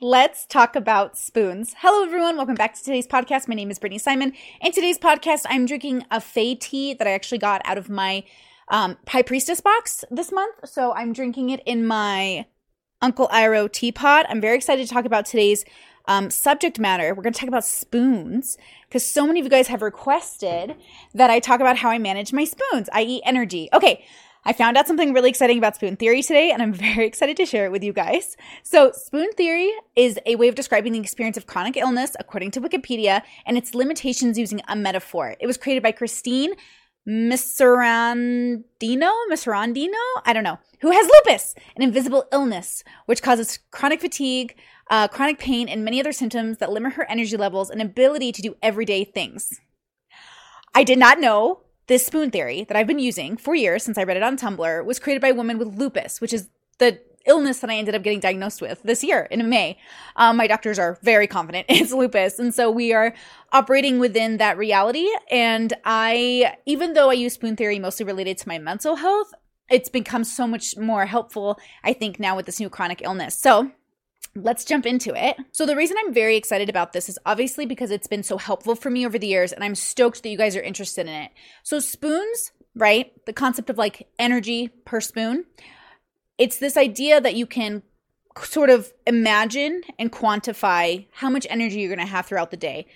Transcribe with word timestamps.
Let's 0.00 0.46
talk 0.46 0.76
about 0.76 1.18
spoons. 1.18 1.74
Hello, 1.78 2.04
everyone. 2.04 2.36
Welcome 2.36 2.54
back 2.54 2.72
to 2.76 2.84
today's 2.84 3.08
podcast. 3.08 3.48
My 3.48 3.56
name 3.56 3.68
is 3.68 3.80
Brittany 3.80 3.98
Simon. 3.98 4.32
In 4.60 4.70
today's 4.70 4.96
podcast, 4.96 5.42
I'm 5.48 5.66
drinking 5.66 6.04
a 6.08 6.20
Fey 6.20 6.54
tea 6.54 6.94
that 6.94 7.08
I 7.08 7.10
actually 7.10 7.38
got 7.38 7.62
out 7.64 7.78
of 7.78 7.90
my 7.90 8.22
um, 8.68 8.96
High 9.08 9.22
Priestess 9.22 9.60
box 9.60 10.04
this 10.08 10.30
month. 10.30 10.54
So 10.66 10.92
I'm 10.92 11.12
drinking 11.12 11.50
it 11.50 11.64
in 11.66 11.84
my 11.84 12.46
Uncle 13.02 13.26
Iroh 13.32 13.72
teapot. 13.72 14.26
I'm 14.28 14.40
very 14.40 14.54
excited 14.56 14.86
to 14.86 14.94
talk 14.94 15.04
about 15.04 15.26
today's 15.26 15.64
um, 16.06 16.30
subject 16.30 16.78
matter. 16.78 17.12
We're 17.12 17.24
going 17.24 17.32
to 17.32 17.40
talk 17.40 17.48
about 17.48 17.64
spoons 17.64 18.56
because 18.88 19.04
so 19.04 19.26
many 19.26 19.40
of 19.40 19.46
you 19.46 19.50
guys 19.50 19.66
have 19.66 19.82
requested 19.82 20.76
that 21.14 21.28
I 21.28 21.40
talk 21.40 21.58
about 21.58 21.76
how 21.76 21.90
I 21.90 21.98
manage 21.98 22.32
my 22.32 22.44
spoons, 22.44 22.88
i.e., 22.92 23.20
energy. 23.24 23.68
Okay, 23.72 24.04
I 24.44 24.52
found 24.52 24.76
out 24.76 24.86
something 24.86 25.12
really 25.12 25.30
exciting 25.30 25.58
about 25.58 25.76
spoon 25.76 25.96
theory 25.96 26.22
today, 26.22 26.50
and 26.50 26.62
I'm 26.62 26.72
very 26.72 27.06
excited 27.06 27.36
to 27.38 27.46
share 27.46 27.66
it 27.66 27.72
with 27.72 27.84
you 27.84 27.92
guys. 27.92 28.36
So, 28.62 28.92
spoon 28.92 29.32
theory 29.32 29.72
is 29.96 30.18
a 30.26 30.36
way 30.36 30.48
of 30.48 30.54
describing 30.54 30.92
the 30.92 31.00
experience 31.00 31.36
of 31.36 31.46
chronic 31.46 31.76
illness, 31.76 32.16
according 32.18 32.52
to 32.52 32.60
Wikipedia, 32.60 33.22
and 33.46 33.58
its 33.58 33.74
limitations 33.74 34.38
using 34.38 34.60
a 34.68 34.76
metaphor. 34.76 35.36
It 35.40 35.46
was 35.46 35.56
created 35.56 35.82
by 35.82 35.92
Christine 35.92 36.54
Miserandino, 37.08 38.62
Miserandino, 39.30 39.94
I 40.26 40.32
don't 40.34 40.44
know, 40.44 40.58
who 40.80 40.90
has 40.90 41.08
lupus, 41.08 41.54
an 41.74 41.82
invisible 41.82 42.26
illness 42.32 42.84
which 43.06 43.22
causes 43.22 43.60
chronic 43.70 44.00
fatigue, 44.02 44.54
uh, 44.90 45.08
chronic 45.08 45.38
pain, 45.38 45.68
and 45.68 45.84
many 45.84 46.00
other 46.00 46.12
symptoms 46.12 46.58
that 46.58 46.70
limit 46.70 46.92
her 46.94 47.10
energy 47.10 47.36
levels 47.38 47.70
and 47.70 47.80
ability 47.80 48.32
to 48.32 48.42
do 48.42 48.56
everyday 48.62 49.04
things. 49.04 49.58
I 50.74 50.84
did 50.84 50.98
not 50.98 51.18
know 51.18 51.60
this 51.88 52.06
spoon 52.06 52.30
theory 52.30 52.64
that 52.64 52.76
I've 52.76 52.86
been 52.86 52.98
using 52.98 53.36
for 53.36 53.54
years 53.54 53.82
since 53.82 53.98
I 53.98 54.04
read 54.04 54.16
it 54.16 54.22
on 54.22 54.36
Tumblr 54.36 54.84
was 54.84 54.98
created 54.98 55.20
by 55.20 55.28
a 55.28 55.34
woman 55.34 55.58
with 55.58 55.76
lupus, 55.76 56.20
which 56.20 56.32
is 56.32 56.48
the 56.78 57.00
illness 57.26 57.60
that 57.60 57.70
I 57.70 57.76
ended 57.76 57.94
up 57.94 58.02
getting 58.02 58.20
diagnosed 58.20 58.62
with 58.62 58.82
this 58.82 59.02
year 59.04 59.28
in 59.30 59.48
May. 59.48 59.78
Um, 60.16 60.36
my 60.36 60.46
doctors 60.46 60.78
are 60.78 60.98
very 61.02 61.26
confident 61.26 61.66
it's 61.70 61.92
lupus. 61.92 62.38
And 62.38 62.54
so 62.54 62.70
we 62.70 62.92
are 62.92 63.14
operating 63.52 63.98
within 63.98 64.36
that 64.38 64.56
reality. 64.56 65.08
And 65.30 65.72
I, 65.84 66.56
even 66.66 66.94
though 66.94 67.10
I 67.10 67.14
use 67.14 67.34
spoon 67.34 67.56
theory 67.56 67.78
mostly 67.78 68.06
related 68.06 68.38
to 68.38 68.48
my 68.48 68.58
mental 68.58 68.96
health, 68.96 69.32
it's 69.70 69.90
become 69.90 70.24
so 70.24 70.46
much 70.46 70.76
more 70.76 71.04
helpful, 71.04 71.58
I 71.84 71.92
think, 71.92 72.18
now 72.18 72.36
with 72.36 72.46
this 72.46 72.60
new 72.60 72.70
chronic 72.70 73.02
illness. 73.02 73.38
So 73.38 73.70
let's 74.42 74.64
jump 74.64 74.86
into 74.86 75.14
it. 75.14 75.36
So, 75.52 75.66
the 75.66 75.76
reason 75.76 75.96
I'm 75.98 76.12
very 76.12 76.36
excited 76.36 76.68
about 76.68 76.92
this 76.92 77.08
is 77.08 77.18
obviously 77.26 77.66
because 77.66 77.90
it's 77.90 78.06
been 78.06 78.22
so 78.22 78.38
helpful 78.38 78.74
for 78.74 78.90
me 78.90 79.06
over 79.06 79.18
the 79.18 79.26
years, 79.26 79.52
and 79.52 79.62
I'm 79.64 79.74
stoked 79.74 80.22
that 80.22 80.28
you 80.28 80.38
guys 80.38 80.56
are 80.56 80.62
interested 80.62 81.06
in 81.06 81.12
it. 81.12 81.30
So, 81.62 81.80
spoons, 81.80 82.52
right? 82.74 83.12
The 83.26 83.32
concept 83.32 83.70
of 83.70 83.78
like 83.78 84.08
energy 84.18 84.68
per 84.84 85.00
spoon, 85.00 85.44
it's 86.38 86.58
this 86.58 86.76
idea 86.76 87.20
that 87.20 87.34
you 87.34 87.46
can 87.46 87.82
sort 88.44 88.70
of 88.70 88.92
imagine 89.06 89.82
and 89.98 90.12
quantify 90.12 91.06
how 91.12 91.28
much 91.28 91.46
energy 91.50 91.80
you're 91.80 91.94
going 91.94 92.06
to 92.06 92.12
have 92.12 92.26
throughout 92.26 92.50
the 92.50 92.56
day. 92.56 92.86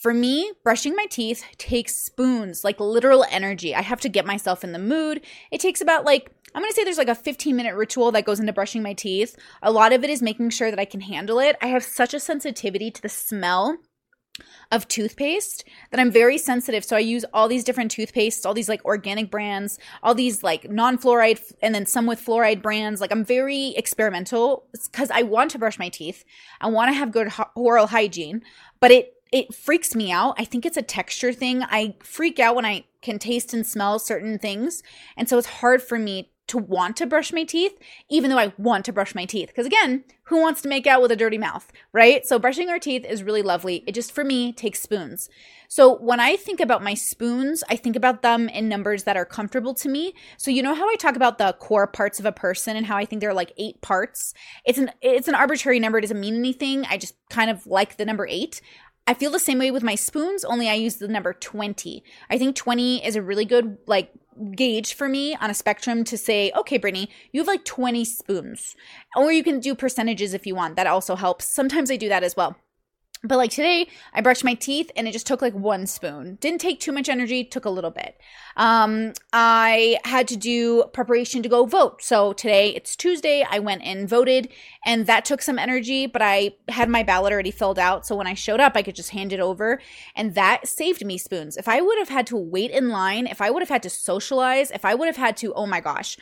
For 0.00 0.14
me, 0.14 0.50
brushing 0.64 0.96
my 0.96 1.04
teeth 1.10 1.44
takes 1.58 1.94
spoons, 1.94 2.64
like 2.64 2.80
literal 2.80 3.26
energy. 3.30 3.74
I 3.74 3.82
have 3.82 4.00
to 4.00 4.08
get 4.08 4.24
myself 4.24 4.64
in 4.64 4.72
the 4.72 4.78
mood. 4.78 5.20
It 5.50 5.60
takes 5.60 5.82
about 5.82 6.06
like 6.06 6.32
I'm 6.54 6.64
to 6.64 6.72
say 6.72 6.84
there's 6.84 6.96
like 6.96 7.08
a 7.08 7.14
15 7.14 7.54
minute 7.54 7.76
ritual 7.76 8.10
that 8.12 8.24
goes 8.24 8.40
into 8.40 8.54
brushing 8.54 8.82
my 8.82 8.94
teeth. 8.94 9.36
A 9.62 9.70
lot 9.70 9.92
of 9.92 10.02
it 10.02 10.08
is 10.08 10.22
making 10.22 10.50
sure 10.50 10.70
that 10.70 10.80
I 10.80 10.86
can 10.86 11.02
handle 11.02 11.38
it. 11.38 11.56
I 11.60 11.66
have 11.66 11.84
such 11.84 12.14
a 12.14 12.18
sensitivity 12.18 12.90
to 12.90 13.02
the 13.02 13.10
smell 13.10 13.76
of 14.72 14.88
toothpaste 14.88 15.64
that 15.90 16.00
I'm 16.00 16.10
very 16.10 16.38
sensitive. 16.38 16.82
So 16.82 16.96
I 16.96 17.00
use 17.00 17.26
all 17.34 17.46
these 17.46 17.62
different 17.62 17.92
toothpastes, 17.94 18.46
all 18.46 18.54
these 18.54 18.70
like 18.70 18.82
organic 18.86 19.30
brands, 19.30 19.78
all 20.02 20.14
these 20.14 20.42
like 20.42 20.70
non 20.70 20.96
fluoride, 20.96 21.42
and 21.60 21.74
then 21.74 21.84
some 21.84 22.06
with 22.06 22.24
fluoride 22.24 22.62
brands. 22.62 23.02
Like 23.02 23.12
I'm 23.12 23.24
very 23.24 23.74
experimental 23.76 24.64
because 24.72 25.10
I 25.10 25.22
want 25.22 25.50
to 25.50 25.58
brush 25.58 25.78
my 25.78 25.90
teeth. 25.90 26.24
I 26.58 26.68
want 26.68 26.88
to 26.88 26.94
have 26.94 27.12
good 27.12 27.30
oral 27.54 27.88
hygiene, 27.88 28.40
but 28.80 28.90
it 28.90 29.12
it 29.32 29.54
freaks 29.54 29.94
me 29.94 30.10
out. 30.10 30.34
I 30.38 30.44
think 30.44 30.66
it's 30.66 30.76
a 30.76 30.82
texture 30.82 31.32
thing. 31.32 31.62
I 31.62 31.94
freak 32.02 32.38
out 32.38 32.56
when 32.56 32.64
I 32.64 32.84
can 33.02 33.18
taste 33.18 33.54
and 33.54 33.66
smell 33.66 33.98
certain 33.98 34.38
things. 34.38 34.82
And 35.16 35.28
so 35.28 35.38
it's 35.38 35.46
hard 35.46 35.82
for 35.82 35.98
me 35.98 36.32
to 36.50 36.58
want 36.58 36.96
to 36.96 37.06
brush 37.06 37.32
my 37.32 37.44
teeth, 37.44 37.78
even 38.08 38.28
though 38.28 38.38
I 38.38 38.52
want 38.58 38.84
to 38.86 38.92
brush 38.92 39.14
my 39.14 39.24
teeth. 39.24 39.48
Because 39.48 39.66
again, 39.66 40.02
who 40.24 40.40
wants 40.40 40.60
to 40.62 40.68
make 40.68 40.84
out 40.84 41.00
with 41.00 41.12
a 41.12 41.16
dirty 41.16 41.38
mouth, 41.38 41.70
right? 41.92 42.26
So 42.26 42.40
brushing 42.40 42.68
our 42.68 42.80
teeth 42.80 43.04
is 43.04 43.22
really 43.22 43.42
lovely. 43.42 43.84
It 43.86 43.92
just, 43.92 44.10
for 44.10 44.24
me, 44.24 44.52
takes 44.52 44.80
spoons. 44.80 45.28
So 45.68 45.96
when 45.98 46.18
I 46.18 46.34
think 46.34 46.58
about 46.58 46.82
my 46.82 46.94
spoons, 46.94 47.62
I 47.70 47.76
think 47.76 47.94
about 47.94 48.22
them 48.22 48.48
in 48.48 48.68
numbers 48.68 49.04
that 49.04 49.16
are 49.16 49.24
comfortable 49.24 49.74
to 49.74 49.88
me. 49.88 50.12
So 50.38 50.50
you 50.50 50.60
know 50.64 50.74
how 50.74 50.88
I 50.88 50.96
talk 50.96 51.14
about 51.14 51.38
the 51.38 51.52
core 51.60 51.86
parts 51.86 52.18
of 52.18 52.26
a 52.26 52.32
person 52.32 52.76
and 52.76 52.84
how 52.84 52.96
I 52.96 53.04
think 53.04 53.20
there 53.20 53.30
are 53.30 53.34
like 53.34 53.52
eight 53.56 53.80
parts? 53.80 54.34
It's 54.64 54.78
an 54.78 54.90
it's 55.00 55.28
an 55.28 55.36
arbitrary 55.36 55.78
number. 55.78 55.98
It 55.98 56.02
doesn't 56.02 56.18
mean 56.18 56.34
anything. 56.34 56.84
I 56.86 56.96
just 56.96 57.14
kind 57.30 57.48
of 57.48 57.64
like 57.68 57.96
the 57.96 58.04
number 58.04 58.26
eight. 58.28 58.60
I 59.06 59.14
feel 59.14 59.30
the 59.30 59.38
same 59.38 59.58
way 59.58 59.70
with 59.70 59.82
my 59.82 59.94
spoons, 59.96 60.44
only 60.44 60.68
I 60.68 60.74
use 60.74 60.96
the 60.96 61.08
number 61.08 61.32
20. 61.32 62.04
I 62.28 62.38
think 62.38 62.54
20 62.54 63.04
is 63.04 63.16
a 63.16 63.22
really 63.22 63.44
good 63.44 63.78
like 63.86 64.12
gauge 64.56 64.94
for 64.94 65.08
me 65.08 65.34
on 65.36 65.50
a 65.50 65.54
spectrum 65.54 66.04
to 66.04 66.16
say, 66.16 66.52
okay, 66.56 66.78
Brittany, 66.78 67.10
you 67.32 67.40
have 67.40 67.48
like 67.48 67.64
20 67.64 68.04
spoons. 68.04 68.76
Or 69.16 69.32
you 69.32 69.42
can 69.42 69.60
do 69.60 69.74
percentages 69.74 70.32
if 70.34 70.46
you 70.46 70.54
want. 70.54 70.76
That 70.76 70.86
also 70.86 71.16
helps. 71.16 71.44
Sometimes 71.44 71.90
I 71.90 71.96
do 71.96 72.08
that 72.08 72.22
as 72.22 72.36
well. 72.36 72.56
But 73.22 73.36
like 73.36 73.50
today, 73.50 73.86
I 74.14 74.22
brushed 74.22 74.44
my 74.44 74.54
teeth 74.54 74.90
and 74.96 75.06
it 75.06 75.12
just 75.12 75.26
took 75.26 75.42
like 75.42 75.52
one 75.52 75.86
spoon. 75.86 76.38
Didn't 76.40 76.60
take 76.60 76.80
too 76.80 76.90
much 76.90 77.06
energy, 77.06 77.44
took 77.44 77.66
a 77.66 77.70
little 77.70 77.90
bit. 77.90 78.18
Um, 78.56 79.12
I 79.30 79.98
had 80.04 80.26
to 80.28 80.36
do 80.38 80.84
preparation 80.94 81.42
to 81.42 81.48
go 81.48 81.66
vote. 81.66 82.02
So 82.02 82.32
today 82.32 82.74
it's 82.74 82.96
Tuesday. 82.96 83.44
I 83.48 83.58
went 83.58 83.82
and 83.82 84.08
voted 84.08 84.48
and 84.86 85.06
that 85.06 85.26
took 85.26 85.42
some 85.42 85.58
energy, 85.58 86.06
but 86.06 86.22
I 86.22 86.52
had 86.70 86.88
my 86.88 87.02
ballot 87.02 87.34
already 87.34 87.50
filled 87.50 87.78
out. 87.78 88.06
So 88.06 88.16
when 88.16 88.26
I 88.26 88.32
showed 88.32 88.60
up, 88.60 88.72
I 88.74 88.82
could 88.82 88.96
just 88.96 89.10
hand 89.10 89.34
it 89.34 89.40
over 89.40 89.82
and 90.16 90.34
that 90.34 90.66
saved 90.66 91.04
me 91.04 91.18
spoons. 91.18 91.58
If 91.58 91.68
I 91.68 91.82
would 91.82 91.98
have 91.98 92.08
had 92.08 92.26
to 92.28 92.38
wait 92.38 92.70
in 92.70 92.88
line, 92.88 93.26
if 93.26 93.42
I 93.42 93.50
would 93.50 93.60
have 93.60 93.68
had 93.68 93.82
to 93.82 93.90
socialize, 93.90 94.70
if 94.70 94.86
I 94.86 94.94
would 94.94 95.06
have 95.06 95.18
had 95.18 95.36
to, 95.38 95.52
oh 95.52 95.66
my 95.66 95.80
gosh, 95.80 96.16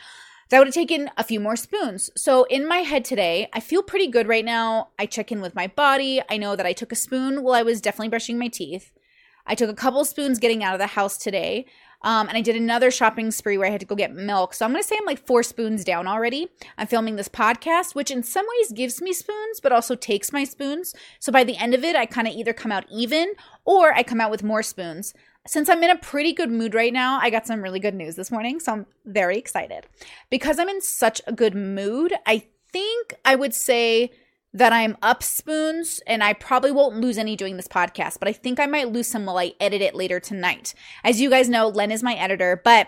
that 0.49 0.57
would 0.57 0.67
have 0.67 0.73
taken 0.73 1.09
a 1.17 1.23
few 1.23 1.39
more 1.39 1.55
spoons. 1.55 2.09
So 2.15 2.43
in 2.45 2.67
my 2.67 2.79
head 2.79 3.05
today, 3.05 3.49
I 3.53 3.59
feel 3.59 3.83
pretty 3.83 4.07
good 4.07 4.27
right 4.27 4.45
now. 4.45 4.89
I 4.97 5.05
check 5.05 5.31
in 5.31 5.41
with 5.41 5.55
my 5.55 5.67
body. 5.67 6.21
I 6.29 6.37
know 6.37 6.55
that 6.55 6.65
I 6.65 6.73
took 6.73 6.91
a 6.91 6.95
spoon 6.95 7.43
while 7.43 7.53
I 7.53 7.61
was 7.61 7.81
definitely 7.81 8.09
brushing 8.09 8.39
my 8.39 8.47
teeth. 8.47 8.91
I 9.45 9.55
took 9.55 9.69
a 9.69 9.75
couple 9.75 10.03
spoons 10.05 10.39
getting 10.39 10.63
out 10.63 10.73
of 10.73 10.79
the 10.79 10.87
house 10.87 11.17
today. 11.17 11.65
Um, 12.01 12.29
and 12.29 12.37
I 12.37 12.41
did 12.41 12.55
another 12.55 12.91
shopping 12.91 13.29
spree 13.29 13.57
where 13.57 13.67
I 13.67 13.71
had 13.71 13.81
to 13.81 13.85
go 13.85 13.95
get 13.95 14.13
milk. 14.13 14.53
So 14.53 14.65
I'm 14.65 14.71
going 14.71 14.81
to 14.81 14.87
say 14.87 14.95
I'm 14.97 15.05
like 15.05 15.25
four 15.25 15.43
spoons 15.43 15.83
down 15.83 16.07
already. 16.07 16.47
I'm 16.77 16.87
filming 16.87 17.17
this 17.17 17.27
podcast, 17.27 17.93
which 17.93 18.09
in 18.09 18.23
some 18.23 18.45
ways 18.57 18.71
gives 18.71 19.01
me 19.01 19.11
spoons, 19.11 19.59
but 19.59 19.73
also 19.73 19.95
takes 19.95 20.31
my 20.31 20.45
spoons. 20.45 20.95
So 21.19 21.31
by 21.31 21.43
the 21.43 21.57
end 21.57 21.73
of 21.73 21.83
it, 21.83 21.95
I 21.95 22.05
kind 22.05 22.27
of 22.27 22.33
either 22.33 22.53
come 22.53 22.71
out 22.71 22.85
even 22.89 23.33
or 23.65 23.93
I 23.93 24.03
come 24.03 24.21
out 24.21 24.31
with 24.31 24.43
more 24.43 24.63
spoons 24.63 25.13
since 25.47 25.69
I'm 25.69 25.83
in 25.83 25.89
a 25.89 25.97
pretty 25.97 26.33
good 26.33 26.51
mood 26.51 26.73
right 26.73 26.93
now, 26.93 27.19
I 27.21 27.29
got 27.29 27.47
some 27.47 27.61
really 27.61 27.79
good 27.79 27.95
news 27.95 28.15
this 28.15 28.31
morning. 28.31 28.59
So 28.59 28.71
I'm 28.73 28.85
very 29.05 29.37
excited. 29.37 29.87
Because 30.29 30.59
I'm 30.59 30.69
in 30.69 30.81
such 30.81 31.21
a 31.25 31.33
good 31.33 31.55
mood, 31.55 32.13
I 32.25 32.43
think 32.71 33.13
I 33.25 33.35
would 33.35 33.53
say 33.53 34.11
that 34.53 34.73
I'm 34.73 34.97
up 35.01 35.21
spoons 35.21 36.01
and 36.07 36.23
I 36.23 36.33
probably 36.33 36.71
won't 36.71 36.97
lose 36.97 37.17
any 37.17 37.35
doing 37.35 37.55
this 37.55 37.67
podcast, 37.67 38.19
but 38.19 38.27
I 38.27 38.33
think 38.33 38.59
I 38.59 38.65
might 38.65 38.91
lose 38.91 39.07
some 39.07 39.25
while 39.25 39.37
I 39.37 39.53
edit 39.59 39.81
it 39.81 39.95
later 39.95 40.19
tonight. 40.19 40.73
As 41.03 41.21
you 41.21 41.29
guys 41.29 41.49
know, 41.49 41.67
Len 41.67 41.91
is 41.91 42.01
my 42.01 42.15
editor, 42.15 42.59
but 42.63 42.87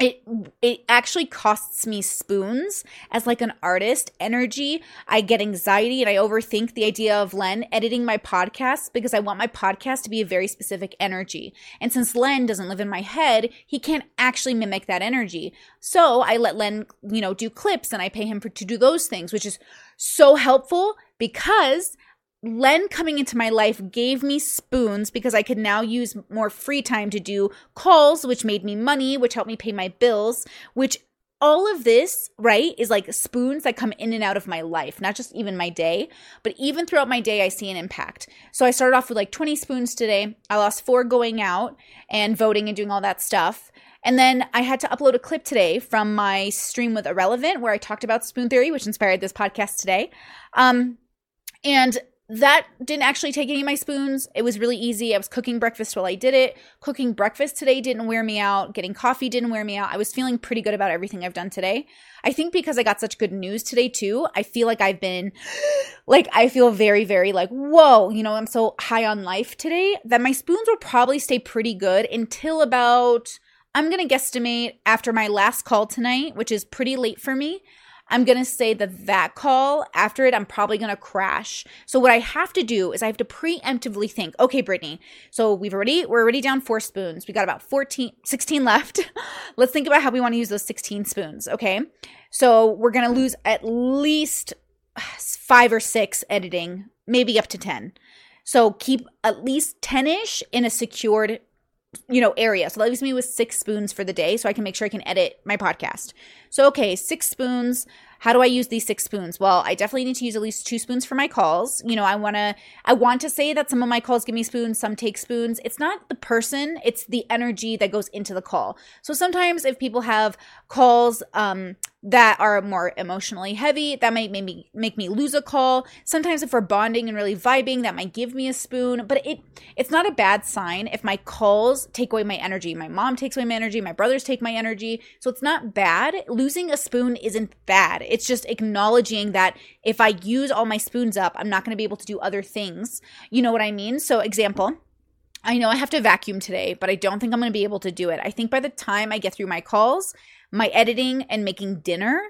it 0.00 0.22
it 0.60 0.84
actually 0.88 1.26
costs 1.26 1.86
me 1.86 2.02
spoons. 2.02 2.84
As 3.12 3.26
like 3.26 3.40
an 3.40 3.52
artist 3.62 4.10
energy 4.18 4.82
i 5.06 5.20
get 5.20 5.40
anxiety 5.40 6.02
and 6.02 6.08
i 6.08 6.14
overthink 6.14 6.74
the 6.74 6.84
idea 6.84 7.16
of 7.16 7.32
len 7.34 7.64
editing 7.70 8.04
my 8.04 8.18
podcast 8.18 8.92
because 8.92 9.14
i 9.14 9.20
want 9.20 9.38
my 9.38 9.46
podcast 9.46 10.02
to 10.02 10.10
be 10.10 10.20
a 10.20 10.26
very 10.26 10.48
specific 10.48 10.96
energy. 10.98 11.54
And 11.80 11.92
since 11.92 12.16
len 12.16 12.46
doesn't 12.46 12.68
live 12.68 12.80
in 12.80 12.88
my 12.88 13.02
head 13.02 13.50
he 13.66 13.78
can't 13.78 14.04
actually 14.18 14.54
mimic 14.54 14.86
that 14.86 15.02
energy. 15.02 15.52
So 15.80 16.22
i 16.22 16.36
let 16.36 16.56
len 16.56 16.86
you 17.02 17.20
know 17.20 17.34
do 17.34 17.48
clips 17.48 17.92
and 17.92 18.02
i 18.02 18.08
pay 18.08 18.26
him 18.26 18.40
for 18.40 18.48
to 18.48 18.64
do 18.64 18.76
those 18.76 19.06
things 19.06 19.32
which 19.32 19.46
is 19.46 19.58
so 19.96 20.34
helpful 20.34 20.96
because 21.18 21.96
Len 22.44 22.88
coming 22.88 23.18
into 23.18 23.38
my 23.38 23.48
life 23.48 23.80
gave 23.90 24.22
me 24.22 24.38
spoons 24.38 25.10
because 25.10 25.34
I 25.34 25.42
could 25.42 25.56
now 25.56 25.80
use 25.80 26.14
more 26.28 26.50
free 26.50 26.82
time 26.82 27.08
to 27.10 27.18
do 27.18 27.50
calls, 27.74 28.26
which 28.26 28.44
made 28.44 28.64
me 28.64 28.76
money, 28.76 29.16
which 29.16 29.34
helped 29.34 29.48
me 29.48 29.56
pay 29.56 29.72
my 29.72 29.88
bills, 29.88 30.44
which 30.74 30.98
all 31.40 31.70
of 31.70 31.84
this, 31.84 32.30
right, 32.38 32.74
is 32.78 32.90
like 32.90 33.12
spoons 33.12 33.64
that 33.64 33.76
come 33.76 33.92
in 33.98 34.12
and 34.12 34.22
out 34.22 34.36
of 34.36 34.46
my 34.46 34.60
life, 34.60 35.00
not 35.00 35.14
just 35.14 35.34
even 35.34 35.56
my 35.56 35.68
day, 35.68 36.08
but 36.42 36.54
even 36.58 36.86
throughout 36.86 37.08
my 37.08 37.20
day, 37.20 37.42
I 37.42 37.48
see 37.48 37.70
an 37.70 37.76
impact. 37.76 38.28
So 38.52 38.64
I 38.64 38.70
started 38.70 38.96
off 38.96 39.08
with 39.08 39.16
like 39.16 39.30
20 39.30 39.56
spoons 39.56 39.94
today. 39.94 40.36
I 40.48 40.56
lost 40.56 40.84
four 40.84 41.02
going 41.02 41.40
out 41.40 41.76
and 42.08 42.36
voting 42.36 42.68
and 42.68 42.76
doing 42.76 42.90
all 42.90 43.00
that 43.00 43.22
stuff. 43.22 43.72
And 44.04 44.18
then 44.18 44.46
I 44.52 44.60
had 44.62 44.80
to 44.80 44.88
upload 44.88 45.14
a 45.14 45.18
clip 45.18 45.44
today 45.44 45.78
from 45.78 46.14
my 46.14 46.50
stream 46.50 46.94
with 46.94 47.06
Irrelevant 47.06 47.60
where 47.60 47.72
I 47.72 47.78
talked 47.78 48.04
about 48.04 48.24
spoon 48.24 48.48
theory, 48.48 48.70
which 48.70 48.86
inspired 48.86 49.20
this 49.20 49.32
podcast 49.32 49.80
today. 49.80 50.10
Um, 50.52 50.98
and 51.64 51.98
that 52.28 52.66
didn't 52.82 53.02
actually 53.02 53.32
take 53.32 53.50
any 53.50 53.60
of 53.60 53.66
my 53.66 53.74
spoons. 53.74 54.28
It 54.34 54.42
was 54.42 54.58
really 54.58 54.78
easy. 54.78 55.14
I 55.14 55.18
was 55.18 55.28
cooking 55.28 55.58
breakfast 55.58 55.94
while 55.94 56.06
I 56.06 56.14
did 56.14 56.32
it. 56.32 56.56
Cooking 56.80 57.12
breakfast 57.12 57.58
today 57.58 57.82
didn't 57.82 58.06
wear 58.06 58.22
me 58.22 58.38
out. 58.38 58.72
Getting 58.72 58.94
coffee 58.94 59.28
didn't 59.28 59.50
wear 59.50 59.62
me 59.62 59.76
out. 59.76 59.92
I 59.92 59.98
was 59.98 60.12
feeling 60.12 60.38
pretty 60.38 60.62
good 60.62 60.72
about 60.72 60.90
everything 60.90 61.22
I've 61.22 61.34
done 61.34 61.50
today. 61.50 61.86
I 62.24 62.32
think 62.32 62.54
because 62.54 62.78
I 62.78 62.82
got 62.82 62.98
such 62.98 63.18
good 63.18 63.32
news 63.32 63.62
today 63.62 63.90
too, 63.90 64.26
I 64.34 64.42
feel 64.42 64.66
like 64.66 64.80
I've 64.80 65.00
been 65.00 65.32
like 66.06 66.26
I 66.32 66.48
feel 66.48 66.70
very 66.70 67.04
very 67.04 67.32
like 67.32 67.50
whoa, 67.50 68.08
you 68.08 68.22
know, 68.22 68.32
I'm 68.32 68.46
so 68.46 68.74
high 68.80 69.04
on 69.04 69.22
life 69.22 69.58
today 69.58 69.96
that 70.06 70.22
my 70.22 70.32
spoons 70.32 70.66
will 70.66 70.78
probably 70.78 71.18
stay 71.18 71.38
pretty 71.38 71.74
good 71.74 72.06
until 72.10 72.62
about 72.62 73.38
I'm 73.74 73.90
going 73.90 74.06
to 74.06 74.14
guesstimate 74.14 74.78
after 74.86 75.12
my 75.12 75.26
last 75.26 75.64
call 75.64 75.86
tonight, 75.86 76.36
which 76.36 76.52
is 76.52 76.64
pretty 76.64 76.96
late 76.96 77.20
for 77.20 77.34
me. 77.34 77.62
I'm 78.08 78.24
going 78.24 78.38
to 78.38 78.44
say 78.44 78.74
that 78.74 79.06
that 79.06 79.34
call 79.34 79.86
after 79.94 80.24
it, 80.26 80.34
I'm 80.34 80.46
probably 80.46 80.78
going 80.78 80.90
to 80.90 80.96
crash. 80.96 81.64
So 81.86 81.98
what 81.98 82.10
I 82.10 82.18
have 82.18 82.52
to 82.54 82.62
do 82.62 82.92
is 82.92 83.02
I 83.02 83.06
have 83.06 83.16
to 83.16 83.24
preemptively 83.24 84.10
think, 84.10 84.34
okay, 84.38 84.60
Brittany, 84.60 85.00
so 85.30 85.54
we've 85.54 85.74
already, 85.74 86.04
we're 86.04 86.20
already 86.20 86.40
down 86.40 86.60
four 86.60 86.80
spoons. 86.80 87.26
We 87.26 87.34
got 87.34 87.44
about 87.44 87.62
14, 87.62 88.12
16 88.24 88.64
left. 88.64 89.10
Let's 89.56 89.72
think 89.72 89.86
about 89.86 90.02
how 90.02 90.10
we 90.10 90.20
want 90.20 90.34
to 90.34 90.38
use 90.38 90.50
those 90.50 90.64
16 90.64 91.06
spoons. 91.06 91.48
Okay. 91.48 91.80
So 92.30 92.72
we're 92.72 92.90
going 92.90 93.08
to 93.08 93.14
lose 93.14 93.34
at 93.44 93.64
least 93.64 94.54
five 94.98 95.72
or 95.72 95.80
six 95.80 96.24
editing, 96.28 96.86
maybe 97.06 97.38
up 97.38 97.46
to 97.48 97.58
10. 97.58 97.92
So 98.44 98.72
keep 98.72 99.06
at 99.22 99.44
least 99.44 99.80
10 99.80 100.06
ish 100.06 100.42
in 100.52 100.64
a 100.64 100.70
secured 100.70 101.40
you 102.08 102.20
know 102.20 102.34
area. 102.36 102.70
So 102.70 102.80
that 102.80 102.88
leaves 102.88 103.02
me 103.02 103.12
with 103.12 103.24
six 103.24 103.58
spoons 103.58 103.92
for 103.92 104.04
the 104.04 104.12
day 104.12 104.36
so 104.36 104.48
i 104.48 104.52
can 104.52 104.64
make 104.64 104.74
sure 104.74 104.86
i 104.86 104.88
can 104.88 105.06
edit 105.06 105.40
my 105.44 105.56
podcast. 105.56 106.12
So 106.50 106.66
okay 106.68 106.96
six 106.96 107.28
spoons. 107.28 107.86
How 108.20 108.32
do 108.32 108.40
i 108.40 108.46
use 108.46 108.68
these 108.68 108.86
six 108.86 109.04
spoons? 109.04 109.38
Well 109.38 109.62
i 109.66 109.74
definitely 109.74 110.04
need 110.04 110.16
to 110.16 110.24
use 110.24 110.36
at 110.36 110.42
least 110.42 110.66
two 110.66 110.78
spoons 110.78 111.04
for 111.04 111.14
my 111.14 111.28
calls. 111.28 111.82
You 111.84 111.96
know 111.96 112.04
i 112.04 112.16
want 112.16 112.36
to 112.36 112.54
i 112.84 112.92
want 112.92 113.20
to 113.22 113.30
say 113.30 113.52
that 113.52 113.70
some 113.70 113.82
of 113.82 113.88
my 113.88 114.00
calls 114.00 114.24
give 114.24 114.34
me 114.34 114.42
spoons 114.42 114.78
some 114.78 114.96
take 114.96 115.18
spoons. 115.18 115.60
It's 115.64 115.78
not 115.78 116.08
the 116.08 116.14
person 116.14 116.78
it's 116.84 117.04
the 117.06 117.28
energy 117.30 117.76
that 117.76 117.90
goes 117.90 118.08
into 118.08 118.34
the 118.34 118.42
call. 118.42 118.78
So 119.02 119.14
sometimes 119.14 119.64
if 119.64 119.78
people 119.78 120.02
have 120.02 120.36
calls 120.74 121.22
um 121.34 121.76
that 122.02 122.36
are 122.40 122.60
more 122.60 122.92
emotionally 122.96 123.54
heavy 123.54 123.94
that 123.94 124.12
might 124.12 124.32
make 124.32 124.42
me 124.42 124.68
make 124.74 124.96
me 124.96 125.08
lose 125.08 125.32
a 125.32 125.40
call. 125.40 125.86
Sometimes 126.04 126.42
if 126.42 126.52
we're 126.52 126.60
bonding 126.60 127.08
and 127.08 127.16
really 127.16 127.36
vibing 127.36 127.82
that 127.82 127.94
might 127.94 128.12
give 128.12 128.34
me 128.34 128.48
a 128.48 128.52
spoon 128.52 129.04
but 129.06 129.24
it 129.24 129.38
it's 129.76 129.92
not 129.92 130.04
a 130.04 130.10
bad 130.10 130.44
sign 130.44 130.88
if 130.88 131.04
my 131.04 131.16
calls 131.16 131.86
take 131.92 132.12
away 132.12 132.24
my 132.24 132.34
energy. 132.34 132.74
My 132.74 132.88
mom 132.88 133.14
takes 133.14 133.36
away 133.36 133.44
my 133.46 133.54
energy 133.54 133.80
my 133.80 133.92
brothers 133.92 134.24
take 134.24 134.42
my 134.42 134.52
energy 134.52 135.00
so 135.20 135.30
it's 135.30 135.42
not 135.42 135.74
bad. 135.74 136.12
Losing 136.26 136.72
a 136.72 136.76
spoon 136.76 137.14
isn't 137.14 137.54
bad. 137.66 138.02
It's 138.02 138.26
just 138.26 138.44
acknowledging 138.46 139.30
that 139.30 139.56
if 139.84 140.00
i 140.00 140.08
use 140.08 140.50
all 140.50 140.66
my 140.66 140.78
spoons 140.78 141.16
up 141.16 141.34
i'm 141.36 141.48
not 141.48 141.64
going 141.64 141.76
to 141.76 141.82
be 141.82 141.84
able 141.84 142.02
to 142.02 142.12
do 142.12 142.18
other 142.18 142.42
things. 142.42 143.00
You 143.30 143.42
know 143.42 143.52
what 143.52 143.62
i 143.62 143.70
mean? 143.70 144.00
So 144.00 144.18
example 144.18 144.72
I 145.46 145.58
know 145.58 145.68
I 145.68 145.76
have 145.76 145.90
to 145.90 146.00
vacuum 146.00 146.40
today, 146.40 146.72
but 146.72 146.88
I 146.88 146.94
don't 146.94 147.20
think 147.20 147.32
I'm 147.34 147.40
going 147.40 147.52
to 147.52 147.58
be 147.58 147.64
able 147.64 147.80
to 147.80 147.92
do 147.92 148.08
it. 148.08 148.18
I 148.24 148.30
think 148.30 148.50
by 148.50 148.60
the 148.60 148.70
time 148.70 149.12
I 149.12 149.18
get 149.18 149.34
through 149.34 149.46
my 149.46 149.60
calls, 149.60 150.14
my 150.50 150.68
editing 150.68 151.22
and 151.24 151.44
making 151.44 151.80
dinner, 151.80 152.20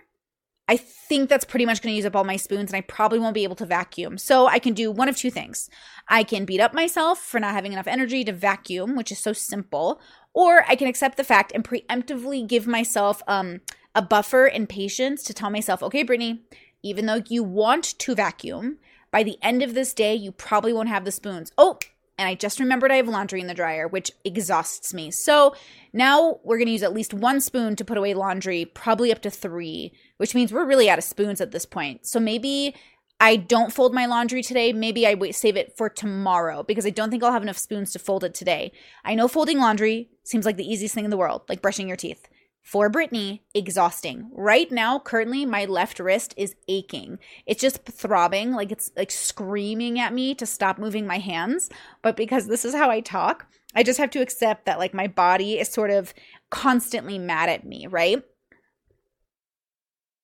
I 0.67 0.79
think 0.79 1.29
that's 1.29 1.45
pretty 1.45 1.67
much 1.67 1.83
going 1.83 1.93
to 1.93 1.97
use 1.97 2.07
up 2.07 2.17
all 2.17 2.25
my 2.25 2.37
spoons 2.37 2.71
and 2.71 2.77
I 2.77 2.81
probably 2.81 3.19
won't 3.19 3.35
be 3.35 3.45
able 3.45 3.57
to 3.57 3.67
vacuum. 3.67 4.17
So 4.17 4.47
I 4.47 4.59
can 4.59 4.73
do 4.73 4.91
one 4.91 5.09
of 5.09 5.17
two 5.17 5.31
things. 5.31 5.69
I 6.09 6.25
can 6.25 6.47
beat 6.47 6.61
up 6.61 6.73
myself 6.73 7.19
for 7.19 7.39
not 7.39 7.53
having 7.53 7.73
enough 7.73 7.87
energy 7.87 8.25
to 8.25 8.33
vacuum, 8.33 8.97
which 8.97 9.13
is 9.13 9.19
so 9.19 9.35
simple, 9.35 10.01
or 10.33 10.65
I 10.67 10.75
can 10.75 10.89
accept 10.89 11.19
the 11.19 11.25
fact 11.25 11.53
and 11.55 11.63
preemptively 11.63 12.47
give 12.47 12.67
myself 12.67 13.23
um, 13.29 13.61
a 13.95 14.01
buffer 14.01 14.47
and 14.47 14.69
patience 14.69 15.23
to 15.25 15.35
tell 15.35 15.51
myself, 15.51 15.83
okay, 15.83 16.03
Brittany, 16.03 16.43
even 16.83 17.07
though 17.07 17.23
you 17.29 17.43
want 17.43 17.99
to 17.99 18.15
vacuum, 18.15 18.79
by 19.11 19.23
the 19.23 19.39
end 19.43 19.63
of 19.63 19.75
this 19.75 19.93
day, 19.95 20.15
you 20.15 20.33
probably 20.33 20.73
won't 20.73 20.89
have 20.89 21.05
the 21.05 21.13
spoons. 21.13 21.53
Oh, 21.57 21.79
and 22.17 22.29
I 22.29 22.35
just 22.35 22.61
remembered 22.61 22.93
I 22.93 22.97
have 22.97 23.09
laundry 23.09 23.41
in 23.41 23.49
the 23.49 23.55
dryer, 23.55 23.89
which 23.89 24.13
exhausts 24.25 24.95
me. 24.95 25.11
So 25.11 25.55
now 25.93 26.39
we're 26.45 26.59
going 26.59 26.67
to 26.67 26.73
use 26.73 26.83
at 26.83 26.95
least 26.95 27.13
one 27.13 27.41
spoon 27.41 27.75
to 27.77 27.85
put 27.85 27.99
away 27.99 28.15
laundry, 28.15 28.65
probably 28.65 29.11
up 29.11 29.23
to 29.23 29.31
three, 29.31 29.93
which 30.19 30.35
means 30.35 30.53
we're 30.53 30.67
really 30.67 30.89
out 30.89 30.99
of 30.99 31.05
spoons 31.05 31.41
at 31.41 31.51
this 31.51 31.67
point. 31.67 32.07
So 32.07 32.21
maybe 32.21 32.75
I 33.19 33.37
don't 33.37 33.73
fold 33.73 33.95
my 33.95 34.07
laundry 34.07 34.43
today. 34.43 34.73
Maybe 34.73 35.07
I 35.07 35.15
wait, 35.15 35.35
save 35.35 35.57
it 35.57 35.77
for 35.77 35.89
tomorrow 35.89 36.63
because 36.63 36.87
I 36.87 36.91
don't 36.91 37.11
think 37.11 37.23
I'll 37.25 37.33
have 37.33 37.43
enough 37.43 37.59
spoons 37.59 37.93
to 37.93 37.99
fold 37.99 38.23
it 38.23 38.35
today. 38.35 38.73
I 39.05 39.15
know 39.15 39.27
folding 39.27 39.59
laundry 39.59 40.11
seems 40.23 40.47
like 40.47 40.57
the 40.57 40.71
easiest 40.71 40.95
thing 40.95 41.05
in 41.05 41.11
the 41.11 41.17
world, 41.17 41.43
like 41.49 41.63
brushing 41.63 41.89
your 41.89 41.97
teeth 41.97 42.29
for 42.65 42.89
Brittany, 42.89 43.45
exhausting. 43.55 44.31
Right 44.33 44.73
now, 44.73 44.99
currently, 44.99 45.45
my 45.45 45.67
left 45.67 46.01
wrist 46.01 46.33
is 46.39 46.57
aching. 46.67 47.19
It's 47.47 47.61
just 47.61 47.85
throbbing, 47.85 48.53
like 48.53 48.73
it's 48.73 48.91
like 48.97 49.11
screaming 49.11 50.01
at 50.01 50.15
me 50.15 50.35
to 50.35 50.47
stop 50.47 50.79
moving 50.79 51.07
my 51.07 51.19
hands. 51.19 51.69
But 52.01 52.17
because 52.17 52.47
this 52.47 52.65
is 52.65 52.75
how 52.75 52.91
I 52.91 53.01
talk, 53.01 53.47
I 53.75 53.83
just 53.83 53.99
have 53.99 54.11
to 54.13 54.23
accept 54.23 54.65
that 54.65 54.79
like 54.79 54.95
my 54.95 55.07
body 55.07 55.59
is 55.61 55.69
sort 55.69 55.91
of 55.91 56.15
constantly 56.51 57.19
mad 57.19 57.51
at 57.51 57.67
me, 57.67 57.87
right? 57.87 58.23